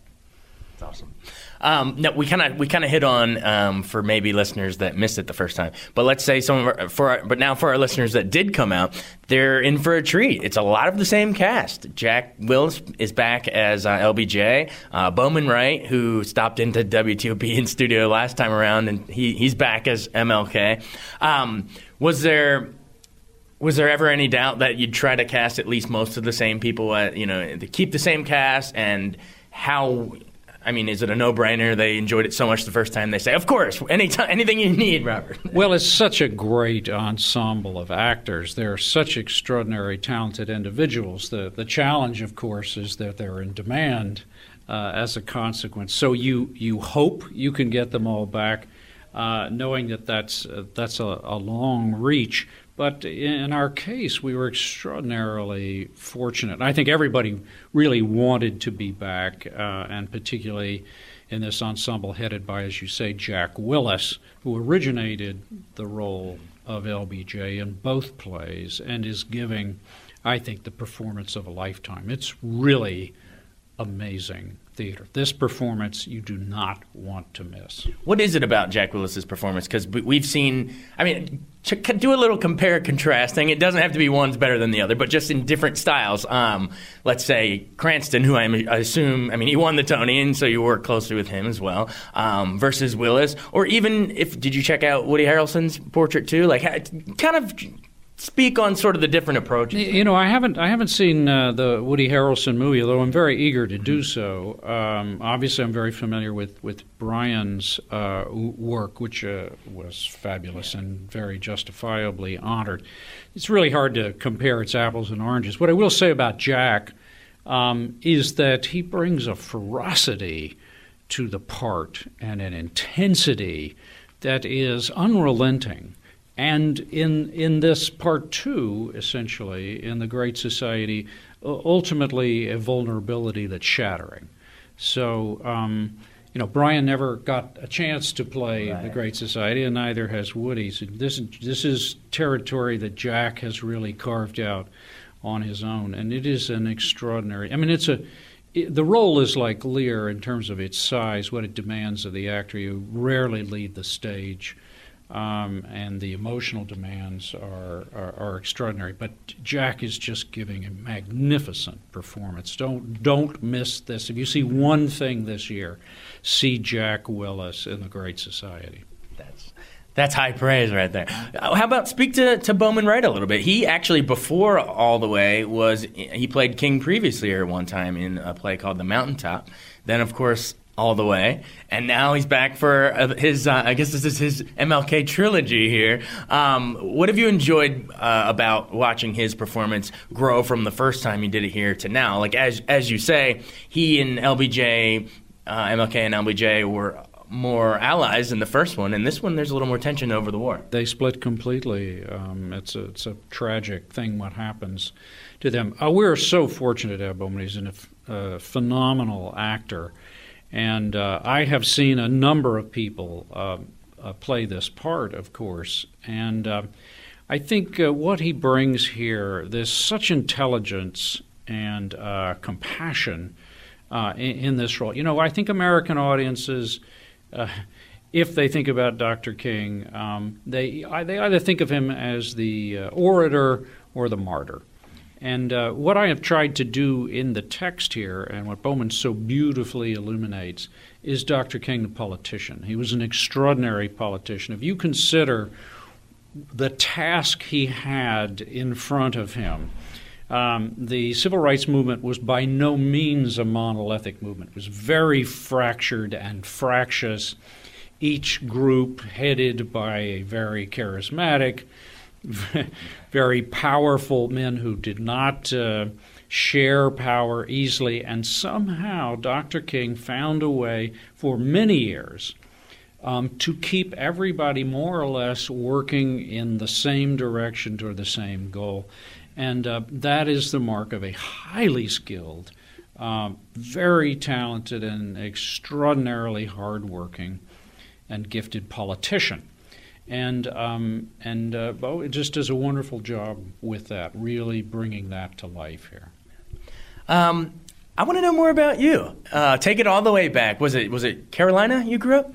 That's 0.80 0.96
awesome. 0.96 1.14
Um, 1.60 1.96
no, 1.98 2.10
we 2.12 2.26
kind 2.26 2.40
of 2.40 2.58
we 2.58 2.66
kind 2.66 2.84
of 2.84 2.90
hit 2.90 3.04
on 3.04 3.42
um, 3.44 3.82
for 3.82 4.02
maybe 4.02 4.32
listeners 4.32 4.78
that 4.78 4.96
missed 4.96 5.18
it 5.18 5.26
the 5.26 5.34
first 5.34 5.56
time, 5.56 5.72
but 5.94 6.04
let's 6.04 6.24
say 6.24 6.40
some 6.40 6.58
of 6.58 6.66
our, 6.66 6.88
for 6.88 7.10
our, 7.10 7.24
but 7.26 7.38
now 7.38 7.54
for 7.54 7.68
our 7.68 7.76
listeners 7.76 8.14
that 8.14 8.30
did 8.30 8.54
come 8.54 8.72
out, 8.72 8.94
they're 9.28 9.60
in 9.60 9.76
for 9.78 9.94
a 9.94 10.02
treat. 10.02 10.42
It's 10.42 10.56
a 10.56 10.62
lot 10.62 10.88
of 10.88 10.96
the 10.96 11.04
same 11.04 11.34
cast. 11.34 11.86
Jack 11.94 12.36
Wills 12.38 12.80
is 12.98 13.12
back 13.12 13.46
as 13.46 13.84
uh, 13.84 13.98
LBJ. 13.98 14.70
Uh, 14.90 15.10
Bowman 15.10 15.48
Wright, 15.48 15.86
who 15.86 16.24
stopped 16.24 16.60
into 16.60 16.82
WTOP 16.82 17.58
in 17.58 17.66
studio 17.66 18.08
last 18.08 18.38
time 18.38 18.52
around, 18.52 18.88
and 18.88 19.06
he 19.08 19.34
he's 19.34 19.54
back 19.54 19.86
as 19.86 20.08
MLK. 20.08 20.82
Um, 21.20 21.68
was 21.98 22.22
there 22.22 22.70
was 23.58 23.76
there 23.76 23.90
ever 23.90 24.08
any 24.08 24.28
doubt 24.28 24.60
that 24.60 24.76
you'd 24.78 24.94
try 24.94 25.14
to 25.14 25.26
cast 25.26 25.58
at 25.58 25.68
least 25.68 25.90
most 25.90 26.16
of 26.16 26.24
the 26.24 26.32
same 26.32 26.58
people? 26.58 26.94
At, 26.94 27.18
you 27.18 27.26
know, 27.26 27.54
to 27.54 27.66
keep 27.66 27.92
the 27.92 27.98
same 27.98 28.24
cast 28.24 28.74
and 28.74 29.18
how 29.50 30.12
I 30.64 30.72
mean, 30.72 30.88
is 30.90 31.00
it 31.00 31.08
a 31.08 31.16
no-brainer? 31.16 31.74
They 31.74 31.96
enjoyed 31.96 32.26
it 32.26 32.34
so 32.34 32.46
much 32.46 32.64
the 32.64 32.70
first 32.70 32.92
time 32.92 33.10
they 33.10 33.18
say, 33.18 33.32
"Of 33.32 33.46
course, 33.46 33.82
anytime, 33.88 34.28
anything 34.28 34.58
you 34.58 34.70
need, 34.70 35.04
Robert." 35.04 35.38
Well, 35.52 35.72
it's 35.72 35.86
such 35.86 36.20
a 36.20 36.28
great 36.28 36.88
ensemble 36.88 37.78
of 37.78 37.90
actors. 37.90 38.54
They're 38.54 38.76
such 38.76 39.16
extraordinary, 39.16 39.96
talented 39.98 40.50
individuals. 40.50 41.30
The 41.30 41.50
the 41.54 41.64
challenge, 41.64 42.20
of 42.22 42.34
course, 42.34 42.76
is 42.76 42.96
that 42.96 43.16
they're 43.16 43.40
in 43.40 43.52
demand 43.54 44.24
uh, 44.68 44.92
as 44.94 45.16
a 45.16 45.22
consequence. 45.22 45.92
So 45.92 46.12
you 46.12 46.50
you 46.54 46.78
hope 46.80 47.24
you 47.32 47.52
can 47.52 47.70
get 47.70 47.90
them 47.90 48.06
all 48.06 48.26
back, 48.26 48.68
uh, 49.14 49.48
knowing 49.50 49.88
that 49.88 50.06
that's 50.06 50.46
uh, 50.46 50.64
that's 50.74 51.00
a, 51.00 51.20
a 51.24 51.36
long 51.36 51.94
reach. 51.94 52.46
But 52.80 53.04
in 53.04 53.52
our 53.52 53.68
case, 53.68 54.22
we 54.22 54.34
were 54.34 54.48
extraordinarily 54.48 55.90
fortunate. 55.96 56.62
I 56.62 56.72
think 56.72 56.88
everybody 56.88 57.38
really 57.74 58.00
wanted 58.00 58.62
to 58.62 58.70
be 58.70 58.90
back, 58.90 59.46
uh, 59.46 59.86
and 59.90 60.10
particularly 60.10 60.86
in 61.28 61.42
this 61.42 61.60
ensemble 61.60 62.14
headed 62.14 62.46
by, 62.46 62.62
as 62.62 62.80
you 62.80 62.88
say, 62.88 63.12
Jack 63.12 63.58
Willis, 63.58 64.18
who 64.44 64.56
originated 64.56 65.42
the 65.74 65.84
role 65.84 66.38
of 66.64 66.84
LBJ 66.84 67.60
in 67.60 67.74
both 67.74 68.16
plays 68.16 68.80
and 68.80 69.04
is 69.04 69.24
giving, 69.24 69.78
I 70.24 70.38
think, 70.38 70.62
the 70.62 70.70
performance 70.70 71.36
of 71.36 71.46
a 71.46 71.50
lifetime. 71.50 72.08
It's 72.08 72.34
really 72.42 73.12
amazing 73.78 74.56
theater. 74.80 75.06
This 75.12 75.30
performance 75.30 76.06
you 76.06 76.22
do 76.22 76.38
not 76.38 76.82
want 76.94 77.34
to 77.34 77.44
miss. 77.44 77.86
What 78.04 78.18
is 78.18 78.34
it 78.34 78.42
about 78.42 78.70
Jack 78.70 78.94
Willis's 78.94 79.26
performance? 79.26 79.66
Because 79.66 79.86
we've 79.86 80.24
seen, 80.24 80.74
I 80.96 81.04
mean, 81.04 81.46
do 81.62 82.14
a 82.14 82.16
little 82.16 82.38
compare 82.38 82.80
contrasting. 82.80 83.50
It 83.50 83.60
doesn't 83.60 83.82
have 83.82 83.92
to 83.92 83.98
be 83.98 84.08
one's 84.08 84.38
better 84.38 84.58
than 84.58 84.70
the 84.70 84.80
other, 84.80 84.94
but 84.94 85.10
just 85.10 85.30
in 85.30 85.44
different 85.44 85.76
styles. 85.76 86.24
Um, 86.24 86.70
let's 87.04 87.26
say 87.26 87.68
Cranston, 87.76 88.24
who 88.24 88.36
I, 88.36 88.46
assume, 88.78 89.30
I 89.30 89.36
mean, 89.36 89.48
he 89.48 89.56
won 89.56 89.76
the 89.76 89.82
Tony, 89.82 90.18
and 90.22 90.34
so 90.34 90.46
you 90.46 90.62
work 90.62 90.82
closely 90.82 91.14
with 91.14 91.28
him 91.28 91.46
as 91.46 91.60
well, 91.60 91.90
um, 92.14 92.58
versus 92.58 92.96
Willis. 92.96 93.36
Or 93.52 93.66
even 93.66 94.12
if, 94.12 94.40
did 94.40 94.54
you 94.54 94.62
check 94.62 94.82
out 94.82 95.06
Woody 95.06 95.26
Harrelson's 95.26 95.78
portrait 95.78 96.26
too? 96.26 96.46
Like, 96.46 96.62
kind 97.18 97.36
of 97.36 97.52
speak 98.20 98.58
on 98.58 98.76
sort 98.76 98.94
of 98.94 99.00
the 99.00 99.08
different 99.08 99.38
approaches. 99.38 99.80
You 99.80 100.04
know, 100.04 100.14
I 100.14 100.26
haven't 100.26 100.58
I 100.58 100.68
haven't 100.68 100.88
seen 100.88 101.26
uh, 101.26 101.52
the 101.52 101.82
Woody 101.82 102.08
Harrelson 102.08 102.56
movie, 102.56 102.82
although 102.82 103.00
I'm 103.00 103.10
very 103.10 103.36
eager 103.36 103.66
to 103.66 103.78
do 103.78 104.02
so. 104.02 104.60
Um, 104.62 105.20
obviously, 105.22 105.64
I'm 105.64 105.72
very 105.72 105.90
familiar 105.90 106.34
with 106.34 106.62
with 106.62 106.82
Bryan's 106.98 107.80
uh, 107.90 108.24
work, 108.30 109.00
which 109.00 109.24
uh, 109.24 109.48
was 109.72 110.04
fabulous 110.04 110.74
and 110.74 111.10
very 111.10 111.38
justifiably 111.38 112.36
honored. 112.38 112.82
It's 113.34 113.48
really 113.48 113.70
hard 113.70 113.94
to 113.94 114.12
compare 114.12 114.60
its 114.60 114.74
apples 114.74 115.10
and 115.10 115.22
oranges. 115.22 115.58
What 115.58 115.70
I 115.70 115.74
will 115.74 115.90
say 115.90 116.10
about 116.10 116.36
Jack 116.36 116.92
um, 117.46 117.98
is 118.02 118.34
that 118.34 118.66
he 118.66 118.82
brings 118.82 119.26
a 119.26 119.34
ferocity 119.34 120.58
to 121.08 121.26
the 121.26 121.40
part 121.40 122.06
and 122.20 122.42
an 122.42 122.52
intensity 122.52 123.76
that 124.20 124.44
is 124.44 124.90
unrelenting. 124.90 125.94
And 126.40 126.80
in 126.90 127.28
in 127.32 127.60
this 127.60 127.90
part 127.90 128.30
two, 128.30 128.92
essentially, 128.94 129.84
in 129.84 129.98
the 129.98 130.06
Great 130.06 130.38
Society, 130.38 131.06
ultimately 131.44 132.48
a 132.48 132.56
vulnerability 132.56 133.46
that's 133.46 133.66
shattering. 133.66 134.26
So, 134.78 135.42
um, 135.44 135.98
you 136.32 136.38
know, 136.38 136.46
Bryan 136.46 136.86
never 136.86 137.16
got 137.16 137.58
a 137.60 137.66
chance 137.66 138.10
to 138.14 138.24
play 138.24 138.70
right. 138.70 138.82
the 138.82 138.88
Great 138.88 139.16
Society, 139.16 139.64
and 139.64 139.74
neither 139.74 140.08
has 140.08 140.34
Woody. 140.34 140.70
So 140.70 140.86
this 140.86 141.20
this 141.42 141.66
is 141.66 141.96
territory 142.10 142.78
that 142.78 142.94
Jack 142.94 143.40
has 143.40 143.62
really 143.62 143.92
carved 143.92 144.40
out 144.40 144.68
on 145.22 145.42
his 145.42 145.62
own, 145.62 145.92
and 145.92 146.10
it 146.10 146.24
is 146.24 146.48
an 146.48 146.66
extraordinary. 146.66 147.52
I 147.52 147.56
mean, 147.56 147.68
it's 147.68 147.88
a 147.88 148.00
it, 148.54 148.74
the 148.74 148.84
role 148.84 149.20
is 149.20 149.36
like 149.36 149.62
Lear 149.66 150.08
in 150.08 150.22
terms 150.22 150.48
of 150.48 150.58
its 150.58 150.78
size, 150.78 151.30
what 151.30 151.44
it 151.44 151.52
demands 151.52 152.06
of 152.06 152.14
the 152.14 152.30
actor. 152.30 152.56
You 152.56 152.82
rarely 152.90 153.42
leave 153.42 153.74
the 153.74 153.84
stage 153.84 154.56
um, 155.10 155.66
and 155.68 156.00
the 156.00 156.12
emotional 156.12 156.64
demands 156.64 157.34
are, 157.34 157.86
are, 157.94 158.14
are, 158.16 158.36
extraordinary. 158.36 158.92
But 158.92 159.10
Jack 159.42 159.82
is 159.82 159.98
just 159.98 160.30
giving 160.30 160.64
a 160.64 160.70
magnificent 160.70 161.90
performance. 161.90 162.54
Don't 162.54 163.02
don't 163.02 163.42
miss 163.42 163.80
this. 163.80 164.08
If 164.08 164.16
you 164.16 164.24
see 164.24 164.44
one 164.44 164.88
thing 164.88 165.24
this 165.24 165.50
year, 165.50 165.78
see 166.22 166.58
Jack 166.58 167.08
Willis 167.08 167.66
in 167.66 167.80
the 167.80 167.88
Great 167.88 168.20
Society. 168.20 168.84
That's 169.16 169.52
that's 169.94 170.14
high 170.14 170.32
praise 170.32 170.70
right 170.70 170.92
there. 170.92 171.06
Uh, 171.34 171.54
how 171.54 171.64
about 171.64 171.88
speak 171.88 172.14
to, 172.14 172.38
to 172.38 172.54
Bowman 172.54 172.86
Wright 172.86 173.04
a 173.04 173.10
little 173.10 173.26
bit? 173.26 173.40
He 173.40 173.66
actually, 173.66 174.00
before 174.02 174.58
All 174.58 175.00
the 175.00 175.08
Way, 175.08 175.44
was 175.44 175.84
he 175.94 176.28
played 176.28 176.56
King 176.56 176.78
previously 176.78 177.28
here 177.28 177.44
one 177.44 177.66
time 177.66 177.96
in 177.96 178.18
a 178.18 178.32
play 178.32 178.56
called 178.56 178.78
The 178.78 178.84
Mountaintop. 178.84 179.48
Then, 179.86 180.00
of 180.00 180.14
course, 180.14 180.54
all 180.76 180.94
the 180.94 181.04
way, 181.04 181.42
and 181.68 181.86
now 181.86 182.14
he's 182.14 182.26
back 182.26 182.56
for 182.56 182.92
uh, 182.92 183.14
his. 183.14 183.46
Uh, 183.46 183.62
I 183.64 183.74
guess 183.74 183.92
this 183.92 184.04
is 184.04 184.18
his 184.18 184.42
MLK 184.58 185.06
trilogy 185.06 185.68
here. 185.68 186.02
Um, 186.28 186.76
what 186.76 187.08
have 187.08 187.18
you 187.18 187.28
enjoyed 187.28 187.90
uh, 187.92 188.24
about 188.26 188.72
watching 188.72 189.14
his 189.14 189.34
performance 189.34 189.92
grow 190.12 190.42
from 190.42 190.64
the 190.64 190.70
first 190.70 191.02
time 191.02 191.22
he 191.22 191.28
did 191.28 191.44
it 191.44 191.50
here 191.50 191.74
to 191.76 191.88
now? 191.88 192.18
Like 192.18 192.34
as 192.34 192.62
as 192.68 192.90
you 192.90 192.98
say, 192.98 193.42
he 193.68 194.00
and 194.00 194.18
LBJ, 194.18 195.08
uh, 195.46 195.66
MLK 195.66 195.94
and 195.96 196.14
LBJ 196.14 196.70
were 196.70 197.02
more 197.30 197.78
allies 197.78 198.32
in 198.32 198.40
the 198.40 198.46
first 198.46 198.76
one, 198.76 198.92
and 198.92 199.06
this 199.06 199.22
one 199.22 199.36
there's 199.36 199.50
a 199.50 199.54
little 199.54 199.68
more 199.68 199.78
tension 199.78 200.10
over 200.10 200.30
the 200.30 200.38
war. 200.38 200.62
They 200.70 200.84
split 200.84 201.20
completely. 201.20 202.04
Um, 202.04 202.52
it's 202.52 202.74
a 202.74 202.86
it's 202.86 203.06
a 203.06 203.16
tragic 203.30 203.92
thing 203.92 204.18
what 204.18 204.32
happens 204.32 204.92
to 205.40 205.50
them. 205.50 205.74
Uh, 205.80 205.90
we're 205.90 206.16
so 206.16 206.48
fortunate 206.48 207.00
have 207.00 207.18
Bowman. 207.18 207.40
He's 207.40 207.56
a 207.56 207.72
uh, 208.12 208.38
phenomenal 208.38 209.32
actor. 209.36 209.92
And 210.52 210.96
uh, 210.96 211.20
I 211.24 211.44
have 211.44 211.64
seen 211.64 211.98
a 211.98 212.08
number 212.08 212.58
of 212.58 212.72
people 212.72 213.26
uh, 213.32 213.58
uh, 214.02 214.12
play 214.14 214.46
this 214.46 214.68
part, 214.68 215.14
of 215.14 215.32
course. 215.32 215.86
And 216.06 216.46
uh, 216.46 216.62
I 217.28 217.38
think 217.38 217.78
uh, 217.78 217.92
what 217.92 218.20
he 218.20 218.32
brings 218.32 218.88
here, 218.88 219.46
there's 219.46 219.72
such 219.72 220.10
intelligence 220.10 221.22
and 221.46 221.94
uh, 221.94 222.34
compassion 222.40 223.36
in, 223.92 224.16
in, 224.16 224.56
this 224.56 224.80
role. 224.80 224.96
You 224.96 225.02
know, 225.02 225.18
I 225.18 225.28
think 225.28 225.48
American 225.48 225.98
audiences, 225.98 226.80
if 228.12 228.34
they 228.34 228.48
think 228.48 228.68
about 228.68 228.98
Dr. 228.98 229.34
King, 229.34 229.88
um, 229.94 230.40
they, 230.46 230.84
they 231.04 231.18
either 231.18 231.38
think 231.38 231.60
of 231.60 231.70
him 231.70 231.90
as 231.90 232.34
the 232.34 232.78
orator 232.92 233.66
or 233.94 234.08
the 234.08 234.16
martyr. 234.16 234.62
And 235.20 235.52
uh, 235.52 235.72
what 235.72 235.98
I 235.98 236.08
have 236.08 236.22
tried 236.22 236.56
to 236.56 236.64
do 236.64 237.06
in 237.06 237.34
the 237.34 237.42
text 237.42 237.92
here, 237.92 238.22
and 238.22 238.46
what 238.46 238.62
Bowman 238.62 238.90
so 238.90 239.12
beautifully 239.12 239.92
illuminates, 239.92 240.68
is 241.02 241.24
Dr. 241.24 241.58
King 241.58 241.82
the 241.82 241.88
politician. 241.88 242.62
He 242.62 242.74
was 242.74 242.92
an 242.92 243.02
extraordinary 243.02 243.88
politician. 243.88 244.54
If 244.54 244.62
you 244.62 244.74
consider 244.74 245.50
the 246.34 246.70
task 246.70 247.42
he 247.42 247.66
had 247.66 248.40
in 248.40 248.74
front 248.74 249.14
of 249.14 249.34
him, 249.34 249.70
um, 250.30 250.74
the 250.78 251.12
civil 251.12 251.38
rights 251.38 251.66
movement 251.66 252.02
was 252.02 252.18
by 252.18 252.44
no 252.44 252.76
means 252.76 253.38
a 253.38 253.44
monolithic 253.44 254.22
movement. 254.22 254.50
It 254.50 254.54
was 254.54 254.68
very 254.68 255.24
fractured 255.24 256.14
and 256.14 256.46
fractious, 256.46 257.34
each 257.98 258.46
group 258.46 259.00
headed 259.02 259.72
by 259.72 259.98
a 259.98 260.22
very 260.22 260.66
charismatic, 260.66 261.64
very 263.10 263.42
powerful 263.42 264.28
men 264.28 264.58
who 264.58 264.76
did 264.76 264.98
not 264.98 265.52
uh, 265.52 265.86
share 266.28 266.90
power 266.90 267.46
easily. 267.48 268.04
And 268.04 268.26
somehow 268.26 269.16
Dr. 269.16 269.60
King 269.60 269.96
found 269.96 270.42
a 270.42 270.50
way 270.50 270.92
for 271.14 271.38
many 271.38 271.78
years 271.78 272.34
um, 273.02 273.30
to 273.38 273.54
keep 273.54 273.94
everybody 273.94 274.64
more 274.64 275.00
or 275.00 275.08
less 275.08 275.48
working 275.48 276.20
in 276.20 276.58
the 276.58 276.68
same 276.68 277.16
direction 277.16 277.78
toward 277.78 277.96
the 277.96 278.04
same 278.04 278.50
goal. 278.50 278.88
And 279.36 279.66
uh, 279.66 279.82
that 279.90 280.28
is 280.28 280.50
the 280.50 280.60
mark 280.60 280.92
of 280.92 281.02
a 281.02 281.12
highly 281.12 281.88
skilled, 281.88 282.50
uh, 282.98 283.30
very 283.54 284.14
talented, 284.14 284.84
and 284.84 285.16
extraordinarily 285.16 286.44
hardworking 286.44 287.38
and 288.10 288.28
gifted 288.28 288.68
politician 288.68 289.48
and 290.10 290.48
um, 290.48 291.10
and 291.22 291.54
uh, 291.54 291.72
Bo 291.72 292.06
just 292.08 292.34
does 292.34 292.50
a 292.50 292.54
wonderful 292.54 293.00
job 293.00 293.46
with 293.62 293.88
that, 293.88 294.10
really 294.14 294.60
bringing 294.60 295.10
that 295.10 295.38
to 295.38 295.46
life 295.46 295.88
here. 295.88 296.08
Um, 297.08 297.54
I 297.96 298.02
want 298.02 298.18
to 298.18 298.22
know 298.22 298.32
more 298.32 298.50
about 298.50 298.80
you. 298.80 299.16
Uh, 299.32 299.56
take 299.56 299.78
it 299.78 299.86
all 299.86 300.02
the 300.02 300.12
way 300.12 300.28
back. 300.28 300.60
Was 300.60 300.74
it 300.74 300.90
was 300.90 301.04
it 301.04 301.30
Carolina 301.30 301.84
you 301.86 301.96
grew 301.96 302.18
up? 302.18 302.34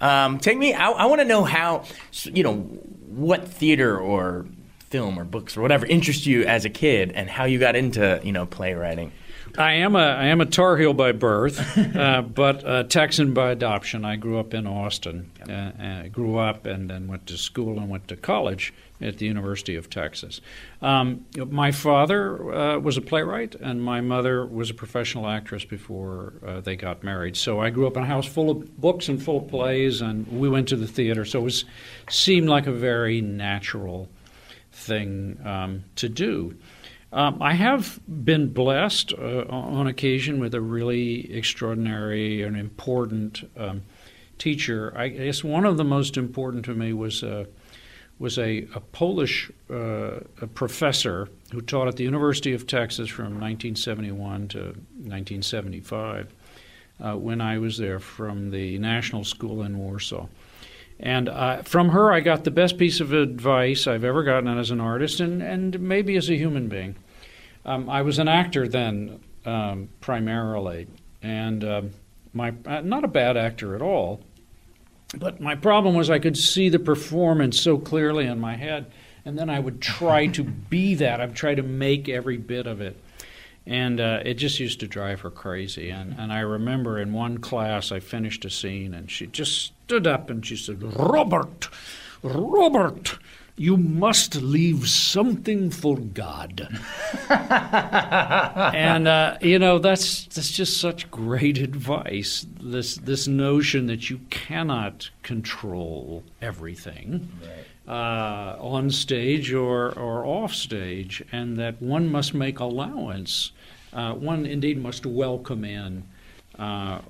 Um, 0.00 0.38
take 0.38 0.56
me. 0.56 0.72
I, 0.72 0.90
I 0.90 1.06
want 1.06 1.20
to 1.20 1.26
know 1.26 1.42
how 1.42 1.84
you 2.22 2.44
know 2.44 2.54
what 2.54 3.48
theater 3.48 3.98
or 3.98 4.46
film 4.88 5.18
or 5.18 5.24
books 5.24 5.56
or 5.56 5.62
whatever 5.62 5.84
interests 5.84 6.26
you 6.26 6.44
as 6.44 6.64
a 6.64 6.70
kid, 6.70 7.10
and 7.12 7.28
how 7.28 7.44
you 7.44 7.58
got 7.58 7.74
into 7.74 8.20
you 8.22 8.32
know 8.32 8.46
playwriting. 8.46 9.10
I 9.58 9.72
am 9.74 9.96
a 9.96 10.00
I 10.00 10.26
am 10.26 10.40
a 10.40 10.46
Tar 10.46 10.76
Heel 10.76 10.92
by 10.92 11.12
birth, 11.12 11.78
uh, 11.96 12.22
but 12.22 12.62
a 12.66 12.84
Texan 12.84 13.32
by 13.32 13.50
adoption. 13.50 14.04
I 14.04 14.16
grew 14.16 14.38
up 14.38 14.52
in 14.54 14.66
Austin. 14.66 15.30
Uh, 15.48 15.52
uh, 15.52 16.08
grew 16.08 16.36
up 16.36 16.66
and 16.66 16.90
then 16.90 17.08
went 17.08 17.26
to 17.28 17.38
school 17.38 17.78
and 17.78 17.88
went 17.88 18.08
to 18.08 18.16
college 18.16 18.74
at 19.00 19.18
the 19.18 19.26
University 19.26 19.76
of 19.76 19.88
Texas. 19.90 20.40
Um, 20.82 21.26
my 21.36 21.70
father 21.70 22.54
uh, 22.54 22.78
was 22.78 22.96
a 22.96 23.02
playwright, 23.02 23.54
and 23.54 23.82
my 23.82 24.00
mother 24.00 24.44
was 24.46 24.70
a 24.70 24.74
professional 24.74 25.26
actress 25.26 25.64
before 25.64 26.34
uh, 26.46 26.60
they 26.60 26.76
got 26.76 27.02
married. 27.02 27.36
So 27.36 27.60
I 27.60 27.70
grew 27.70 27.86
up 27.86 27.96
in 27.96 28.02
a 28.02 28.06
house 28.06 28.26
full 28.26 28.50
of 28.50 28.80
books 28.80 29.08
and 29.08 29.22
full 29.22 29.38
of 29.38 29.48
plays, 29.48 30.00
and 30.00 30.26
we 30.28 30.48
went 30.48 30.68
to 30.68 30.76
the 30.76 30.86
theater. 30.86 31.24
So 31.24 31.40
it 31.40 31.44
was, 31.44 31.64
seemed 32.08 32.48
like 32.48 32.66
a 32.66 32.72
very 32.72 33.20
natural 33.20 34.08
thing 34.72 35.38
um, 35.44 35.84
to 35.96 36.08
do. 36.08 36.56
Um, 37.12 37.40
I 37.40 37.54
have 37.54 38.00
been 38.08 38.52
blessed 38.52 39.12
uh, 39.12 39.44
on 39.48 39.86
occasion 39.86 40.40
with 40.40 40.54
a 40.54 40.60
really 40.60 41.32
extraordinary 41.32 42.42
and 42.42 42.56
important 42.56 43.48
um, 43.56 43.82
teacher. 44.38 44.92
I 44.96 45.08
guess 45.08 45.44
one 45.44 45.64
of 45.64 45.76
the 45.76 45.84
most 45.84 46.16
important 46.16 46.64
to 46.66 46.74
me 46.74 46.92
was 46.92 47.22
uh, 47.22 47.44
was 48.18 48.38
a, 48.38 48.66
a 48.74 48.80
Polish 48.80 49.50
uh, 49.70 50.20
a 50.40 50.46
professor 50.46 51.28
who 51.52 51.60
taught 51.60 51.86
at 51.86 51.96
the 51.96 52.04
University 52.04 52.54
of 52.54 52.66
Texas 52.66 53.08
from 53.08 53.38
1971 53.40 54.48
to 54.48 54.58
1975 54.58 56.34
uh, 57.04 57.14
when 57.14 57.40
I 57.40 57.58
was 57.58 57.76
there 57.78 58.00
from 58.00 58.50
the 58.50 58.78
National 58.78 59.22
School 59.22 59.62
in 59.62 59.78
Warsaw. 59.78 60.26
And 60.98 61.28
uh, 61.28 61.62
from 61.62 61.90
her, 61.90 62.12
I 62.12 62.20
got 62.20 62.44
the 62.44 62.50
best 62.50 62.78
piece 62.78 63.00
of 63.00 63.12
advice 63.12 63.86
I've 63.86 64.04
ever 64.04 64.22
gotten 64.22 64.56
as 64.56 64.70
an 64.70 64.80
artist 64.80 65.20
and, 65.20 65.42
and 65.42 65.78
maybe 65.80 66.16
as 66.16 66.30
a 66.30 66.36
human 66.36 66.68
being. 66.68 66.96
Um, 67.66 67.90
I 67.90 68.02
was 68.02 68.18
an 68.18 68.28
actor 68.28 68.66
then, 68.66 69.20
um, 69.44 69.88
primarily, 70.00 70.86
and 71.20 71.64
um, 71.64 71.90
my 72.32 72.54
uh, 72.64 72.80
not 72.80 73.04
a 73.04 73.08
bad 73.08 73.36
actor 73.36 73.74
at 73.74 73.82
all. 73.82 74.22
But 75.18 75.40
my 75.40 75.54
problem 75.54 75.94
was 75.94 76.10
I 76.10 76.18
could 76.18 76.36
see 76.36 76.68
the 76.68 76.78
performance 76.78 77.60
so 77.60 77.78
clearly 77.78 78.26
in 78.26 78.40
my 78.40 78.56
head, 78.56 78.90
and 79.24 79.38
then 79.38 79.50
I 79.50 79.58
would 79.58 79.80
try 79.80 80.26
to 80.28 80.44
be 80.44 80.94
that. 80.96 81.20
I'd 81.20 81.34
try 81.34 81.54
to 81.54 81.62
make 81.62 82.08
every 82.08 82.36
bit 82.36 82.66
of 82.66 82.80
it. 82.80 82.96
And 83.66 84.00
uh, 84.00 84.20
it 84.24 84.34
just 84.34 84.60
used 84.60 84.80
to 84.80 84.86
drive 84.86 85.20
her 85.22 85.30
crazy. 85.30 85.90
And, 85.90 86.14
and 86.18 86.32
I 86.32 86.40
remember 86.40 87.00
in 87.00 87.12
one 87.12 87.38
class, 87.38 87.90
I 87.90 87.98
finished 87.98 88.44
a 88.44 88.50
scene, 88.50 88.94
and 88.94 89.10
she 89.10 89.26
just 89.26 89.72
stood 89.86 90.06
up 90.06 90.30
and 90.30 90.46
she 90.46 90.56
said, 90.56 90.82
Robert, 90.82 91.68
Robert, 92.22 93.18
you 93.56 93.76
must 93.76 94.36
leave 94.36 94.88
something 94.88 95.70
for 95.70 95.96
God. 95.96 96.68
and 97.30 99.08
uh, 99.08 99.38
you 99.40 99.58
know 99.58 99.78
that's 99.78 100.26
that's 100.26 100.50
just 100.50 100.78
such 100.78 101.10
great 101.10 101.58
advice. 101.58 102.46
This 102.60 102.96
this 102.96 103.26
notion 103.26 103.86
that 103.86 104.10
you 104.10 104.20
cannot 104.30 105.10
control 105.22 106.22
everything. 106.42 107.30
Right. 107.40 107.64
Uh, 107.88 108.56
on 108.58 108.90
stage 108.90 109.52
or, 109.52 109.96
or 109.96 110.26
off 110.26 110.52
stage, 110.52 111.22
and 111.30 111.56
that 111.56 111.80
one 111.80 112.10
must 112.10 112.34
make 112.34 112.58
allowance. 112.58 113.52
Uh, 113.92 114.12
one 114.12 114.44
indeed 114.44 114.76
must 114.76 115.06
welcome 115.06 115.64
in 115.64 116.02
uh, 116.58 117.00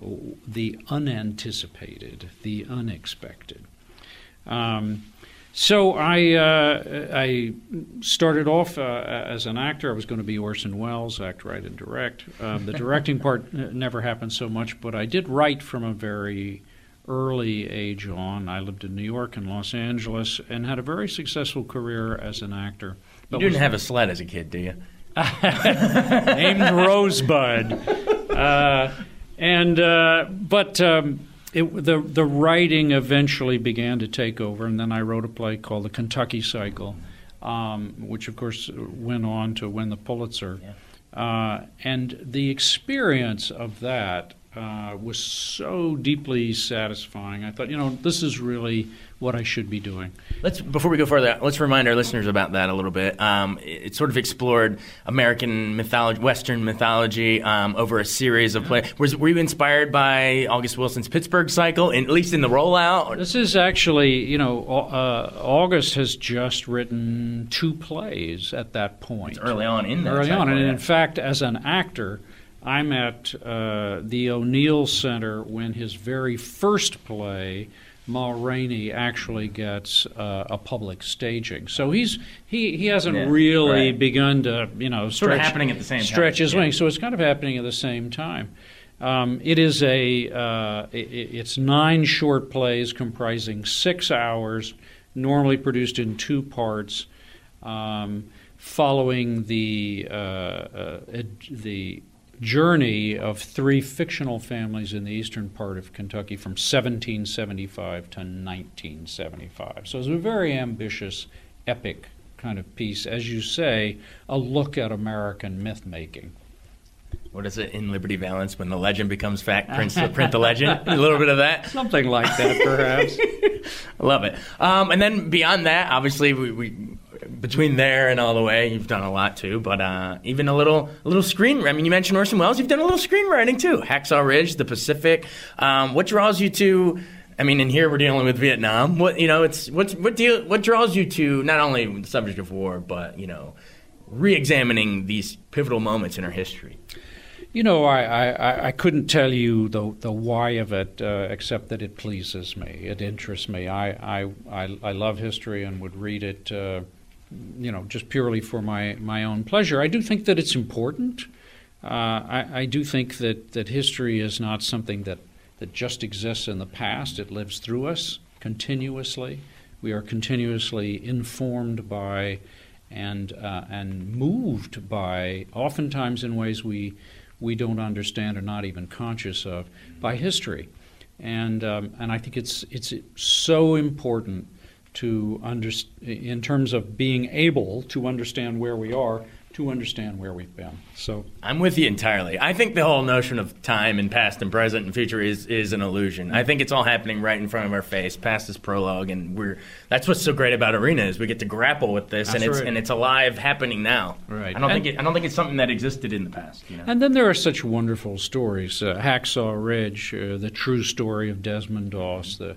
the 0.46 0.78
unanticipated, 0.90 2.28
the 2.42 2.66
unexpected. 2.68 3.64
Um, 4.46 5.04
so 5.52 5.94
I 5.94 6.32
uh, 6.32 7.08
I 7.14 7.54
started 8.00 8.46
off 8.46 8.76
uh, 8.76 8.82
as 8.82 9.46
an 9.46 9.56
actor. 9.56 9.90
I 9.90 9.94
was 9.94 10.04
going 10.04 10.18
to 10.18 10.24
be 10.24 10.36
Orson 10.36 10.78
Welles, 10.78 11.18
act, 11.18 11.46
write, 11.46 11.64
and 11.64 11.76
direct. 11.76 12.24
Um, 12.40 12.66
the 12.66 12.74
directing 12.74 13.18
part 13.18 13.52
never 13.54 14.02
happened 14.02 14.34
so 14.34 14.50
much, 14.50 14.78
but 14.82 14.94
I 14.94 15.06
did 15.06 15.28
write 15.30 15.62
from 15.62 15.82
a 15.82 15.94
very 15.94 16.62
early 17.08 17.68
age 17.70 18.08
on. 18.08 18.48
I 18.48 18.60
lived 18.60 18.84
in 18.84 18.94
New 18.94 19.02
York 19.02 19.36
and 19.36 19.48
Los 19.48 19.74
Angeles 19.74 20.40
and 20.48 20.66
had 20.66 20.78
a 20.78 20.82
very 20.82 21.08
successful 21.08 21.64
career 21.64 22.16
as 22.16 22.42
an 22.42 22.52
actor. 22.52 22.96
You 23.30 23.38
didn't 23.38 23.58
have 23.58 23.74
a 23.74 23.78
sled 23.78 24.10
as 24.10 24.20
a 24.20 24.24
kid, 24.24 24.50
do 24.50 24.58
you? 24.58 24.74
Named 25.42 26.60
Rosebud. 26.60 27.72
Uh, 28.30 28.92
and 29.38 29.80
uh, 29.80 30.26
but. 30.30 30.80
Um, 30.80 31.20
it, 31.56 31.84
the 31.84 32.00
the 32.00 32.24
writing 32.24 32.90
eventually 32.90 33.56
began 33.56 33.98
to 34.00 34.08
take 34.08 34.42
over, 34.42 34.66
and 34.66 34.78
then 34.78 34.92
I 34.92 35.00
wrote 35.00 35.24
a 35.24 35.28
play 35.28 35.56
called 35.56 35.84
The 35.84 35.90
Kentucky 35.90 36.42
Cycle, 36.42 36.96
um, 37.40 37.94
which 37.98 38.28
of 38.28 38.36
course 38.36 38.68
went 38.74 39.24
on 39.24 39.54
to 39.54 39.68
win 39.68 39.88
the 39.88 39.96
Pulitzer. 39.96 40.60
Yeah. 40.62 40.72
Uh, 41.18 41.66
and 41.82 42.18
the 42.20 42.50
experience 42.50 43.50
of 43.50 43.80
that 43.80 44.34
uh, 44.56 44.96
was 45.00 45.18
so 45.18 45.96
deeply 45.96 46.52
satisfying. 46.52 47.44
I 47.44 47.50
thought, 47.50 47.68
you 47.68 47.76
know, 47.76 47.90
this 48.02 48.22
is 48.22 48.40
really 48.40 48.88
what 49.18 49.34
I 49.34 49.42
should 49.42 49.70
be 49.70 49.80
doing. 49.80 50.12
Let's 50.42 50.60
before 50.60 50.90
we 50.90 50.98
go 50.98 51.06
further, 51.06 51.38
let's 51.40 51.58
remind 51.58 51.88
our 51.88 51.94
listeners 51.94 52.26
about 52.26 52.52
that 52.52 52.68
a 52.68 52.74
little 52.74 52.90
bit. 52.90 53.18
Um, 53.20 53.58
it, 53.58 53.86
it, 53.86 53.94
sort 53.94 54.10
of 54.10 54.16
explored 54.16 54.78
American 55.06 55.76
mythology, 55.76 56.20
Western 56.20 56.64
mythology 56.64 57.42
um, 57.42 57.76
over 57.76 57.98
a 57.98 58.04
series 58.04 58.54
of 58.54 58.64
plays. 58.64 58.98
Was, 58.98 59.16
were 59.16 59.28
you 59.28 59.38
inspired 59.38 59.90
by 59.90 60.46
August 60.46 60.76
Wilson's 60.76 61.08
Pittsburgh 61.08 61.48
Cycle, 61.48 61.90
in, 61.90 62.04
at 62.04 62.10
least 62.10 62.34
in 62.34 62.42
the 62.42 62.48
rollout? 62.48 63.16
This 63.16 63.34
is 63.34 63.56
actually, 63.56 64.24
you 64.24 64.36
know, 64.36 64.64
uh, 64.66 65.32
August 65.40 65.94
has 65.94 66.16
just 66.16 66.68
written 66.68 67.48
two 67.50 67.74
plays 67.74 68.52
at 68.52 68.74
that 68.74 69.00
point. 69.00 69.36
It's 69.36 69.40
early 69.40 69.64
on 69.64 69.86
in 69.86 70.04
that 70.04 70.10
early 70.10 70.28
cycle, 70.28 70.42
on, 70.42 70.48
and 70.50 70.60
yeah. 70.60 70.68
in 70.68 70.78
fact, 70.78 71.18
as 71.18 71.40
an 71.42 71.56
actor. 71.64 72.20
I'm 72.66 72.92
at 72.92 73.32
uh, 73.44 74.00
the 74.02 74.30
O'Neill 74.30 74.86
Center 74.88 75.42
when 75.42 75.72
his 75.72 75.94
very 75.94 76.36
first 76.36 77.04
play, 77.04 77.68
Ma 78.08 78.32
Rainey, 78.36 78.90
actually 78.92 79.46
gets 79.48 80.04
uh, 80.06 80.44
a 80.50 80.58
public 80.58 81.02
staging. 81.04 81.68
So 81.68 81.92
he's 81.92 82.18
he, 82.44 82.76
he 82.76 82.86
hasn't 82.86 83.16
Yeah, 83.16 83.26
really 83.28 83.90
right. 83.90 83.98
begun 83.98 84.42
to 84.42 84.68
you 84.78 84.90
know 84.90 85.10
Sort 85.10 85.30
of 85.30 85.36
stretch, 85.36 85.40
happening 85.46 85.70
at 85.70 85.78
the 85.78 85.84
same 85.84 86.00
time, 86.00 86.06
stretch 86.06 86.38
his 86.38 86.52
yeah. 86.54 86.60
wings. 86.60 86.76
So 86.76 86.86
it's 86.86 86.98
kind 86.98 87.14
of 87.14 87.20
happening 87.20 87.56
at 87.56 87.62
the 87.62 87.72
same 87.72 88.10
time. 88.10 88.50
Um, 89.00 89.40
it 89.44 89.58
is 89.58 89.82
a 89.82 90.30
uh, 90.30 90.38
i- 90.38 90.88
i 90.92 90.92
it's 90.92 91.56
nine 91.58 92.04
short 92.04 92.50
plays 92.50 92.92
comprising 92.92 93.64
six 93.64 94.10
hours, 94.10 94.74
normally 95.14 95.56
produced 95.56 95.98
in 96.00 96.16
two 96.16 96.42
parts, 96.42 97.06
um, 97.62 98.24
following 98.56 99.44
the 99.44 100.08
uh, 100.10 100.14
uh, 100.14 101.00
the 101.50 102.02
journey 102.40 103.18
of 103.18 103.38
three 103.38 103.80
fictional 103.80 104.38
families 104.38 104.92
in 104.92 105.04
the 105.04 105.12
eastern 105.12 105.48
part 105.48 105.78
of 105.78 105.92
Kentucky 105.92 106.36
from 106.36 106.50
1775 106.50 108.10
to 108.10 108.20
1975. 108.20 109.82
So 109.84 109.98
it's 109.98 110.08
a 110.08 110.16
very 110.16 110.56
ambitious, 110.56 111.26
epic 111.66 112.08
kind 112.36 112.58
of 112.58 112.76
piece, 112.76 113.06
as 113.06 113.28
you 113.30 113.40
say, 113.40 113.98
a 114.28 114.38
look 114.38 114.78
at 114.78 114.92
American 114.92 115.62
myth 115.62 115.86
making. 115.86 116.32
What 117.32 117.44
is 117.44 117.58
it 117.58 117.72
in 117.72 117.90
Liberty 117.92 118.16
Valance 118.16 118.58
when 118.58 118.68
the 118.68 118.78
legend 118.78 119.10
becomes 119.10 119.42
fact? 119.42 119.68
Print, 119.68 120.14
print 120.14 120.32
the 120.32 120.38
legend. 120.38 120.80
A 120.86 120.96
little 120.96 121.18
bit 121.18 121.28
of 121.28 121.36
that. 121.38 121.66
Something 121.66 122.06
like 122.06 122.34
that, 122.36 122.60
perhaps. 122.62 123.18
I 124.00 124.04
love 124.04 124.24
it. 124.24 124.38
Um, 124.58 124.90
and 124.90 125.02
then 125.02 125.28
beyond 125.28 125.66
that, 125.66 125.90
obviously, 125.90 126.32
we, 126.32 126.50
we 126.50 126.95
between 127.40 127.76
there 127.76 128.08
and 128.08 128.18
all 128.18 128.34
the 128.34 128.42
way, 128.42 128.72
you've 128.72 128.86
done 128.86 129.02
a 129.02 129.12
lot 129.12 129.36
too. 129.36 129.60
But 129.60 129.80
uh, 129.80 130.18
even 130.24 130.48
a 130.48 130.56
little, 130.56 130.88
a 131.04 131.08
little 131.08 131.22
screen. 131.22 131.66
I 131.66 131.72
mean, 131.72 131.84
you 131.84 131.90
mentioned 131.90 132.16
Orson 132.16 132.38
Welles. 132.38 132.58
You've 132.58 132.68
done 132.68 132.80
a 132.80 132.84
little 132.84 132.98
screenwriting 132.98 133.58
too. 133.58 133.78
Hacksaw 133.78 134.26
Ridge, 134.26 134.56
The 134.56 134.64
Pacific. 134.64 135.26
Um, 135.58 135.94
what 135.94 136.06
draws 136.06 136.40
you 136.40 136.50
to? 136.50 137.00
I 137.38 137.42
mean, 137.42 137.60
in 137.60 137.68
here 137.68 137.90
we're 137.90 137.98
dealing 137.98 138.24
with 138.24 138.38
Vietnam. 138.38 138.98
What 138.98 139.20
you 139.20 139.28
know, 139.28 139.42
it's 139.42 139.70
what 139.70 139.92
what 139.92 140.16
deal, 140.16 140.42
what 140.44 140.62
draws 140.62 140.96
you 140.96 141.04
to 141.10 141.42
not 141.42 141.60
only 141.60 141.84
the 141.84 142.08
subject 142.08 142.38
of 142.38 142.50
war, 142.50 142.80
but 142.80 143.18
you 143.18 143.26
know, 143.26 143.54
re-examining 144.06 145.06
these 145.06 145.36
pivotal 145.50 145.80
moments 145.80 146.16
in 146.16 146.24
our 146.24 146.30
history. 146.30 146.78
You 147.52 147.62
know, 147.62 147.84
I, 147.84 148.02
I, 148.02 148.66
I 148.66 148.72
couldn't 148.72 149.06
tell 149.06 149.32
you 149.32 149.68
the 149.68 149.94
the 150.00 150.12
why 150.12 150.50
of 150.50 150.72
it, 150.72 151.00
uh, 151.00 151.28
except 151.30 151.68
that 151.68 151.82
it 151.82 151.96
pleases 151.96 152.56
me. 152.56 152.66
It 152.66 153.00
interests 153.00 153.48
me. 153.48 153.68
I 153.68 153.90
I, 153.90 154.30
I, 154.50 154.78
I 154.82 154.92
love 154.92 155.18
history 155.18 155.64
and 155.64 155.80
would 155.80 155.96
read 155.96 156.22
it, 156.22 156.52
uh, 156.52 156.82
you 157.58 157.72
know, 157.72 157.84
just 157.84 158.08
purely 158.08 158.40
for 158.40 158.62
my, 158.62 158.96
my 159.00 159.24
own 159.24 159.44
pleasure. 159.44 159.80
I 159.80 159.88
do 159.88 160.00
think 160.02 160.24
that 160.26 160.38
it's 160.38 160.54
important. 160.54 161.26
Uh, 161.82 161.86
I, 161.86 162.46
I 162.52 162.64
do 162.66 162.84
think 162.84 163.18
that, 163.18 163.52
that 163.52 163.68
history 163.68 164.20
is 164.20 164.40
not 164.40 164.62
something 164.62 165.02
that, 165.04 165.18
that 165.58 165.72
just 165.72 166.02
exists 166.02 166.48
in 166.48 166.58
the 166.58 166.66
past. 166.66 167.18
It 167.18 167.30
lives 167.30 167.58
through 167.58 167.86
us 167.86 168.18
continuously. 168.40 169.40
We 169.82 169.92
are 169.92 170.02
continuously 170.02 171.04
informed 171.04 171.88
by 171.88 172.38
and 172.90 173.32
uh, 173.32 173.64
and 173.68 174.14
moved 174.14 174.88
by, 174.88 175.46
oftentimes 175.52 176.22
in 176.22 176.36
ways 176.36 176.64
we 176.64 176.94
we 177.40 177.54
don't 177.54 177.80
understand 177.80 178.38
or 178.38 178.42
not 178.42 178.64
even 178.64 178.86
conscious 178.86 179.44
of, 179.44 179.68
by 180.00 180.16
history, 180.16 180.68
and 181.18 181.64
um, 181.64 181.94
and 181.98 182.12
I 182.12 182.18
think 182.18 182.36
it's 182.36 182.64
it's 182.70 182.94
so 183.16 183.74
important 183.74 184.46
to 184.96 185.40
under, 185.42 185.70
in 186.02 186.40
terms 186.42 186.72
of 186.72 186.96
being 186.96 187.26
able 187.30 187.82
to 187.84 188.06
understand 188.06 188.58
where 188.60 188.76
we 188.76 188.92
are, 188.92 189.24
to 189.52 189.70
understand 189.70 190.18
where 190.18 190.34
we've 190.34 190.54
been. 190.54 190.76
So 190.94 191.24
I'm 191.42 191.58
with 191.60 191.78
you 191.78 191.86
entirely. 191.86 192.38
I 192.38 192.52
think 192.52 192.74
the 192.74 192.84
whole 192.84 193.00
notion 193.02 193.38
of 193.38 193.62
time 193.62 193.98
and 193.98 194.10
past 194.10 194.42
and 194.42 194.52
present 194.52 194.84
and 194.84 194.92
future 194.92 195.18
is 195.18 195.46
is 195.46 195.72
an 195.72 195.80
illusion. 195.80 196.30
I 196.34 196.44
think 196.44 196.60
it's 196.60 196.72
all 196.72 196.82
happening 196.82 197.22
right 197.22 197.40
in 197.40 197.48
front 197.48 197.64
of 197.64 197.72
our 197.72 197.80
face. 197.80 198.18
Past 198.18 198.50
is 198.50 198.58
prologue, 198.58 199.08
and 199.08 199.34
we're 199.34 199.56
that's 199.88 200.06
what's 200.08 200.20
so 200.20 200.34
great 200.34 200.52
about 200.52 200.74
Arena 200.74 201.04
is 201.04 201.18
we 201.18 201.26
get 201.26 201.38
to 201.38 201.46
grapple 201.46 201.92
with 201.94 202.10
this, 202.10 202.28
That's 202.28 202.42
and 202.42 202.50
it's 202.50 202.58
right. 202.58 202.68
and 202.68 202.76
it's 202.76 202.90
alive, 202.90 203.38
happening 203.38 203.82
now. 203.82 204.18
Right. 204.28 204.54
I 204.54 204.58
don't 204.60 204.70
And- 204.70 204.82
think 204.84 204.94
it, 204.94 205.00
I 205.00 205.02
don't 205.02 205.14
think 205.14 205.24
it's 205.24 205.34
something 205.34 205.56
that 205.56 205.70
existed 205.70 206.12
in 206.12 206.24
the 206.24 206.30
past. 206.30 206.62
You 206.70 206.76
know. 206.76 206.84
And 206.86 207.00
then 207.00 207.12
there 207.12 207.28
are 207.28 207.34
such 207.34 207.64
wonderful 207.64 208.18
stories. 208.18 208.82
Uh, 208.82 209.00
Hacksaw 209.02 209.54
Ridge, 209.62 210.12
uh, 210.12 210.36
the 210.36 210.50
true 210.50 210.82
story 210.82 211.30
of 211.30 211.40
Desmond 211.42 211.92
Doss, 211.92 212.36
the 212.36 212.56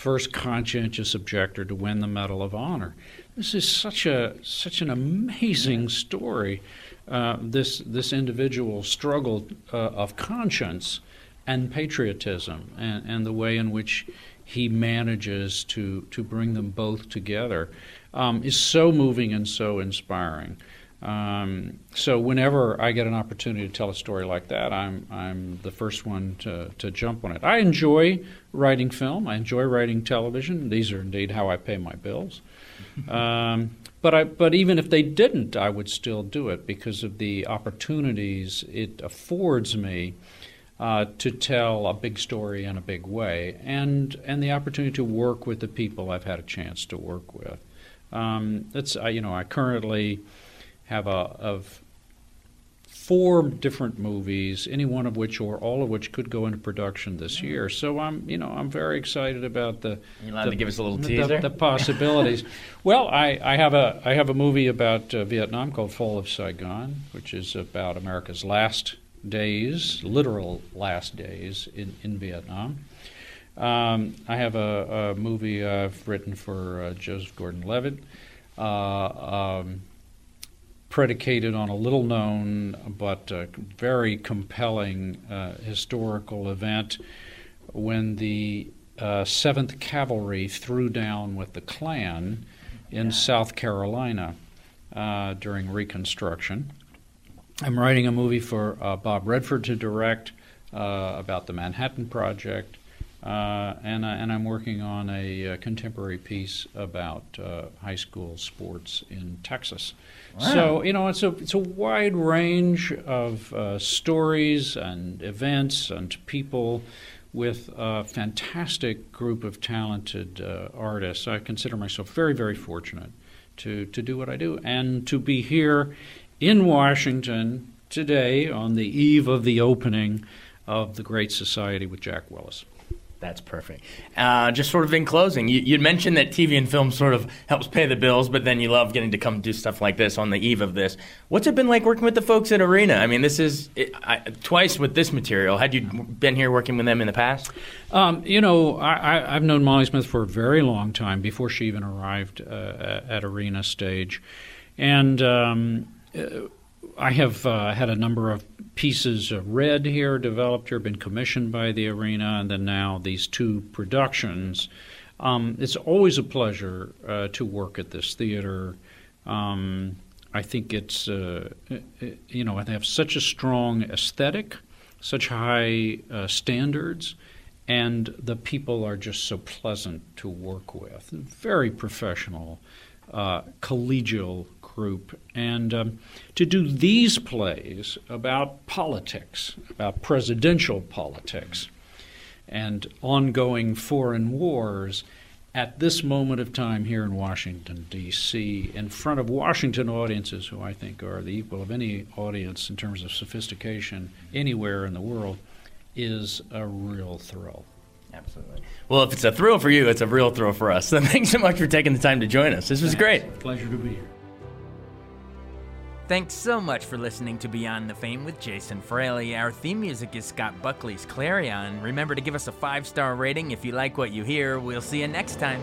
first 0.00 0.32
conscientious 0.32 1.14
objector 1.14 1.62
to 1.62 1.74
win 1.74 2.00
the 2.00 2.06
Medal 2.06 2.42
of 2.42 2.54
Honor. 2.54 2.94
This 3.36 3.54
is 3.54 3.68
such 3.68 4.06
a 4.06 4.34
such 4.42 4.80
an 4.80 4.88
amazing 4.88 5.90
story. 5.90 6.62
Uh, 7.06 7.36
this 7.42 7.82
this 7.84 8.12
individual 8.12 8.82
struggle 8.82 9.46
uh, 9.74 9.76
of 9.76 10.16
conscience 10.16 11.00
and 11.46 11.70
patriotism, 11.70 12.70
and, 12.78 13.06
and 13.06 13.26
the 13.26 13.32
way 13.32 13.58
in 13.58 13.70
which 13.70 14.06
he 14.42 14.70
manages 14.70 15.64
to 15.64 16.06
to 16.10 16.22
bring 16.22 16.54
them 16.54 16.70
both 16.70 17.10
together, 17.10 17.68
um, 18.14 18.42
is 18.42 18.56
so 18.56 18.90
moving 18.90 19.34
and 19.34 19.46
so 19.46 19.80
inspiring. 19.80 20.56
Um, 21.02 21.78
so 21.94 22.18
whenever 22.18 22.80
I 22.80 22.92
get 22.92 23.06
an 23.06 23.14
opportunity 23.14 23.66
to 23.66 23.72
tell 23.72 23.88
a 23.88 23.94
story 23.94 24.24
like 24.24 24.48
that, 24.48 24.72
I'm 24.72 25.06
I'm 25.10 25.58
the 25.62 25.70
first 25.70 26.04
one 26.04 26.36
to, 26.40 26.70
to 26.78 26.90
jump 26.90 27.24
on 27.24 27.32
it. 27.32 27.42
I 27.42 27.58
enjoy 27.58 28.22
writing 28.52 28.90
film. 28.90 29.26
I 29.26 29.36
enjoy 29.36 29.62
writing 29.62 30.04
television. 30.04 30.68
These 30.68 30.92
are 30.92 31.00
indeed 31.00 31.30
how 31.30 31.48
I 31.48 31.56
pay 31.56 31.76
my 31.76 31.94
bills. 31.94 32.40
Um, 33.08 33.76
but 34.02 34.14
I 34.14 34.24
but 34.24 34.54
even 34.54 34.78
if 34.78 34.90
they 34.90 35.02
didn't, 35.02 35.56
I 35.56 35.70
would 35.70 35.88
still 35.88 36.22
do 36.22 36.48
it 36.48 36.66
because 36.66 37.02
of 37.02 37.18
the 37.18 37.46
opportunities 37.46 38.64
it 38.70 39.00
affords 39.02 39.76
me. 39.76 40.14
Uh, 40.78 41.04
to 41.18 41.30
tell 41.30 41.86
a 41.86 41.92
big 41.92 42.18
story 42.18 42.64
in 42.64 42.78
a 42.78 42.80
big 42.80 43.06
way, 43.06 43.58
and 43.62 44.18
and 44.24 44.42
the 44.42 44.50
opportunity 44.50 44.92
to 44.92 45.04
work 45.04 45.46
with 45.46 45.60
the 45.60 45.68
people 45.68 46.10
I've 46.10 46.24
had 46.24 46.38
a 46.38 46.42
chance 46.42 46.86
to 46.86 46.96
work 46.96 47.34
with. 47.34 47.58
Um, 48.12 48.64
that's 48.72 48.96
I, 48.96 49.10
you 49.10 49.20
know 49.20 49.34
I 49.34 49.44
currently 49.44 50.20
have 50.90 51.06
a 51.06 51.36
of 51.40 51.80
four 52.88 53.42
different 53.42 53.98
movies, 53.98 54.68
any 54.70 54.84
one 54.84 55.06
of 55.06 55.16
which 55.16 55.40
or 55.40 55.56
all 55.58 55.82
of 55.82 55.88
which 55.88 56.12
could 56.12 56.28
go 56.28 56.46
into 56.46 56.58
production 56.58 57.16
this 57.16 57.40
year. 57.40 57.68
So 57.68 57.98
I'm 57.98 58.28
you 58.28 58.36
know 58.38 58.48
I'm 58.48 58.70
very 58.70 58.98
excited 58.98 59.44
about 59.44 59.80
the 59.80 59.98
You 60.24 60.32
allowed 60.32 60.46
the, 60.46 60.50
to 60.50 60.56
give 60.56 60.68
us 60.68 60.78
a 60.78 60.82
little 60.82 60.98
the- 60.98 61.08
teaser? 61.08 61.40
the 61.40 61.48
possibilities. 61.50 62.44
well, 62.84 63.08
I, 63.08 63.38
I 63.42 63.56
have 63.56 63.72
a 63.72 64.02
I 64.04 64.14
have 64.14 64.28
a 64.30 64.34
movie 64.34 64.66
about 64.66 65.14
uh, 65.14 65.24
Vietnam 65.24 65.72
called 65.72 65.92
Fall 65.92 66.18
of 66.18 66.28
Saigon, 66.28 66.96
which 67.12 67.32
is 67.32 67.54
about 67.56 67.96
America's 67.96 68.44
last 68.44 68.96
days, 69.28 70.02
literal 70.02 70.60
last 70.74 71.16
days 71.16 71.68
in 71.74 71.94
in 72.02 72.18
Vietnam. 72.18 72.78
Um, 73.56 74.14
I 74.26 74.36
have 74.36 74.54
a, 74.56 75.12
a 75.12 75.14
movie 75.14 75.64
I've 75.64 76.06
written 76.08 76.34
for 76.34 76.82
uh, 76.82 76.94
Joseph 76.94 77.34
Gordon-Levitt, 77.36 77.98
uh, 78.56 78.62
um, 79.60 79.82
predicated 80.90 81.54
on 81.54 81.70
a 81.70 81.74
little 81.74 82.02
known 82.02 82.76
but 82.98 83.32
uh, 83.32 83.46
very 83.78 84.18
compelling 84.18 85.16
uh, 85.30 85.54
historical 85.62 86.50
event 86.50 86.98
when 87.72 88.16
the 88.16 88.68
uh, 88.98 89.24
7th 89.24 89.80
Cavalry 89.80 90.46
threw 90.46 90.90
down 90.90 91.36
with 91.36 91.54
the 91.54 91.60
Klan 91.62 92.44
in 92.90 93.10
South 93.10 93.56
Carolina 93.56 94.34
uh, 94.94 95.34
during 95.34 95.70
Reconstruction. 95.72 96.72
I'm 97.62 97.78
writing 97.78 98.06
a 98.06 98.12
movie 98.12 98.40
for 98.40 98.76
uh, 98.80 98.96
Bob 98.96 99.26
Redford 99.26 99.64
to 99.64 99.76
direct 99.76 100.32
uh, 100.72 101.14
about 101.18 101.46
the 101.46 101.52
Manhattan 101.52 102.08
Project, 102.08 102.76
uh, 103.22 103.74
and, 103.82 104.04
and 104.04 104.32
I'm 104.32 104.44
working 104.44 104.80
on 104.80 105.10
a, 105.10 105.58
contemporary 105.58 106.18
piece 106.18 106.66
about 106.74 107.24
uh, 107.42 107.66
high 107.82 107.96
school 107.96 108.36
sports 108.36 109.04
in 109.10 109.38
Texas. 109.42 109.94
So 110.38 110.82
you 110.82 110.92
know, 110.92 111.08
it's 111.08 111.22
a 111.22 111.28
it's 111.28 111.54
a 111.54 111.58
wide 111.58 112.16
range 112.16 112.92
of 112.92 113.52
uh, 113.52 113.78
stories 113.78 114.76
and 114.76 115.22
events 115.22 115.90
and 115.90 116.16
people 116.26 116.82
with 117.32 117.70
a 117.76 118.04
fantastic 118.04 119.12
group 119.12 119.44
of 119.44 119.60
talented 119.60 120.40
uh, 120.40 120.68
artists. 120.74 121.28
I 121.28 121.38
consider 121.38 121.76
myself 121.76 122.10
very 122.10 122.34
very 122.34 122.54
fortunate 122.54 123.10
to 123.58 123.86
to 123.86 124.02
do 124.02 124.16
what 124.16 124.28
I 124.28 124.36
do 124.36 124.58
and 124.64 125.06
to 125.08 125.18
be 125.18 125.42
here 125.42 125.94
in 126.40 126.64
Washington 126.64 127.72
today 127.90 128.48
on 128.48 128.74
the 128.76 128.86
eve 128.86 129.28
of 129.28 129.44
the 129.44 129.60
opening 129.60 130.24
of 130.66 130.96
the 130.96 131.02
Great 131.02 131.32
Society 131.32 131.86
with 131.86 132.00
Jack 132.00 132.30
Willis. 132.30 132.64
That's 133.20 133.42
perfect. 133.42 133.84
Uh, 134.16 134.50
just 134.50 134.70
sort 134.70 134.84
of 134.84 134.94
in 134.94 135.04
closing, 135.04 135.46
you, 135.46 135.60
you'd 135.60 135.82
mentioned 135.82 136.16
that 136.16 136.30
TV 136.30 136.56
and 136.56 136.66
film 136.66 136.90
sort 136.90 137.12
of 137.12 137.30
helps 137.48 137.66
pay 137.66 137.84
the 137.86 137.94
bills, 137.94 138.30
but 138.30 138.46
then 138.46 138.60
you 138.60 138.70
love 138.70 138.94
getting 138.94 139.10
to 139.10 139.18
come 139.18 139.42
do 139.42 139.52
stuff 139.52 139.82
like 139.82 139.98
this 139.98 140.16
on 140.16 140.30
the 140.30 140.38
eve 140.38 140.62
of 140.62 140.72
this. 140.72 140.96
What's 141.28 141.46
it 141.46 141.54
been 141.54 141.68
like 141.68 141.84
working 141.84 142.04
with 142.04 142.14
the 142.14 142.22
folks 142.22 142.50
at 142.50 142.62
Arena? 142.62 142.94
I 142.94 143.06
mean, 143.06 143.20
this 143.20 143.38
is 143.38 143.68
it, 143.76 143.92
I, 144.02 144.18
twice 144.42 144.78
with 144.78 144.94
this 144.94 145.12
material. 145.12 145.58
Had 145.58 145.74
you 145.74 145.82
been 145.82 146.34
here 146.34 146.50
working 146.50 146.78
with 146.78 146.86
them 146.86 147.02
in 147.02 147.06
the 147.06 147.12
past? 147.12 147.50
Um, 147.92 148.24
you 148.24 148.40
know, 148.40 148.78
I, 148.78 149.36
I've 149.36 149.42
known 149.42 149.64
Molly 149.64 149.84
Smith 149.84 150.06
for 150.06 150.22
a 150.22 150.26
very 150.26 150.62
long 150.62 150.94
time 150.94 151.20
before 151.20 151.50
she 151.50 151.66
even 151.66 151.82
arrived 151.82 152.40
uh, 152.40 153.02
at 153.06 153.22
Arena 153.22 153.62
Stage, 153.62 154.22
and 154.78 155.20
um, 155.20 155.88
uh, 156.18 156.48
I 157.00 157.12
have 157.12 157.46
uh, 157.46 157.72
had 157.72 157.88
a 157.88 157.96
number 157.96 158.30
of 158.30 158.44
pieces 158.74 159.32
read 159.32 159.86
here, 159.86 160.18
developed 160.18 160.68
here, 160.68 160.78
been 160.78 160.96
commissioned 160.96 161.50
by 161.50 161.72
the 161.72 161.88
Arena, 161.88 162.38
and 162.40 162.50
then 162.50 162.66
now 162.66 162.98
these 162.98 163.26
two 163.26 163.62
productions. 163.72 164.68
Um, 165.18 165.56
it's 165.58 165.76
always 165.76 166.18
a 166.18 166.22
pleasure 166.22 166.94
uh, 167.08 167.28
to 167.28 167.44
work 167.46 167.78
at 167.78 167.90
this 167.90 168.14
theater. 168.14 168.76
Um, 169.24 169.96
I 170.34 170.42
think 170.42 170.74
it's, 170.74 171.08
uh, 171.08 171.48
uh, 171.70 171.76
you 172.28 172.44
know, 172.44 172.62
they 172.62 172.72
have 172.72 172.84
such 172.84 173.16
a 173.16 173.20
strong 173.20 173.82
aesthetic, 173.84 174.56
such 175.00 175.28
high 175.28 176.00
uh, 176.10 176.26
standards, 176.26 177.14
and 177.66 178.14
the 178.18 178.36
people 178.36 178.84
are 178.84 178.98
just 178.98 179.24
so 179.24 179.38
pleasant 179.38 180.02
to 180.18 180.28
work 180.28 180.74
with. 180.74 181.08
Very 181.10 181.70
professional, 181.70 182.60
uh, 183.12 183.42
collegial 183.60 184.46
group. 184.60 185.18
And 185.34 185.74
um, 185.74 185.98
to 186.34 186.46
do 186.46 186.68
these 186.68 187.18
plays 187.18 187.98
about 188.08 188.66
politics, 188.66 189.54
about 189.68 190.02
presidential 190.02 190.80
politics, 190.80 191.68
and 192.48 192.86
ongoing 193.02 193.74
foreign 193.74 194.32
wars 194.32 195.04
at 195.54 195.80
this 195.80 196.02
moment 196.04 196.40
of 196.40 196.52
time 196.52 196.84
here 196.84 197.02
in 197.02 197.14
Washington, 197.14 197.86
D.C., 197.90 198.70
in 198.72 198.88
front 198.88 199.18
of 199.18 199.28
Washington 199.28 199.88
audiences 199.88 200.46
who 200.46 200.62
I 200.62 200.72
think 200.72 201.02
are 201.02 201.22
the 201.22 201.36
equal 201.36 201.60
of 201.60 201.70
any 201.70 202.06
audience 202.16 202.70
in 202.70 202.76
terms 202.76 203.02
of 203.02 203.10
sophistication 203.10 204.12
anywhere 204.32 204.84
in 204.84 204.94
the 204.94 205.00
world, 205.00 205.38
is 205.96 206.40
a 206.52 206.64
real 206.64 207.18
thrill. 207.18 207.64
Absolutely. 208.12 208.62
Well, 208.88 209.02
if 209.04 209.12
it's 209.12 209.24
a 209.24 209.32
thrill 209.32 209.58
for 209.58 209.70
you, 209.70 209.88
it's 209.88 210.00
a 210.00 210.06
real 210.06 210.30
thrill 210.30 210.52
for 210.52 210.70
us. 210.70 210.88
So 210.88 211.00
thanks 211.04 211.30
so 211.30 211.38
much 211.38 211.58
for 211.58 211.66
taking 211.66 211.92
the 211.92 211.98
time 211.98 212.20
to 212.20 212.26
join 212.26 212.52
us. 212.52 212.68
This 212.68 212.82
was 212.82 212.94
great. 212.94 213.38
Pleasure 213.40 213.68
to 213.68 213.76
be 213.76 213.90
here. 213.90 214.08
Thanks 216.08 216.34
so 216.34 216.60
much 216.60 216.86
for 216.86 216.98
listening 216.98 217.38
to 217.38 217.46
Beyond 217.46 217.88
the 217.88 217.94
Fame 217.94 218.24
with 218.24 218.40
Jason 218.40 218.80
Fraley. 218.80 219.36
Our 219.36 219.52
theme 219.52 219.80
music 219.80 220.16
is 220.16 220.24
Scott 220.24 220.60
Buckley's 220.60 221.06
Clarion. 221.06 221.80
Remember 221.82 222.16
to 222.16 222.20
give 222.20 222.34
us 222.34 222.48
a 222.48 222.52
five 222.52 222.84
star 222.84 223.14
rating 223.14 223.52
if 223.52 223.64
you 223.64 223.70
like 223.70 223.96
what 223.96 224.10
you 224.10 224.24
hear. 224.24 224.58
We'll 224.58 224.80
see 224.80 225.02
you 225.02 225.06
next 225.06 225.38
time. 225.38 225.62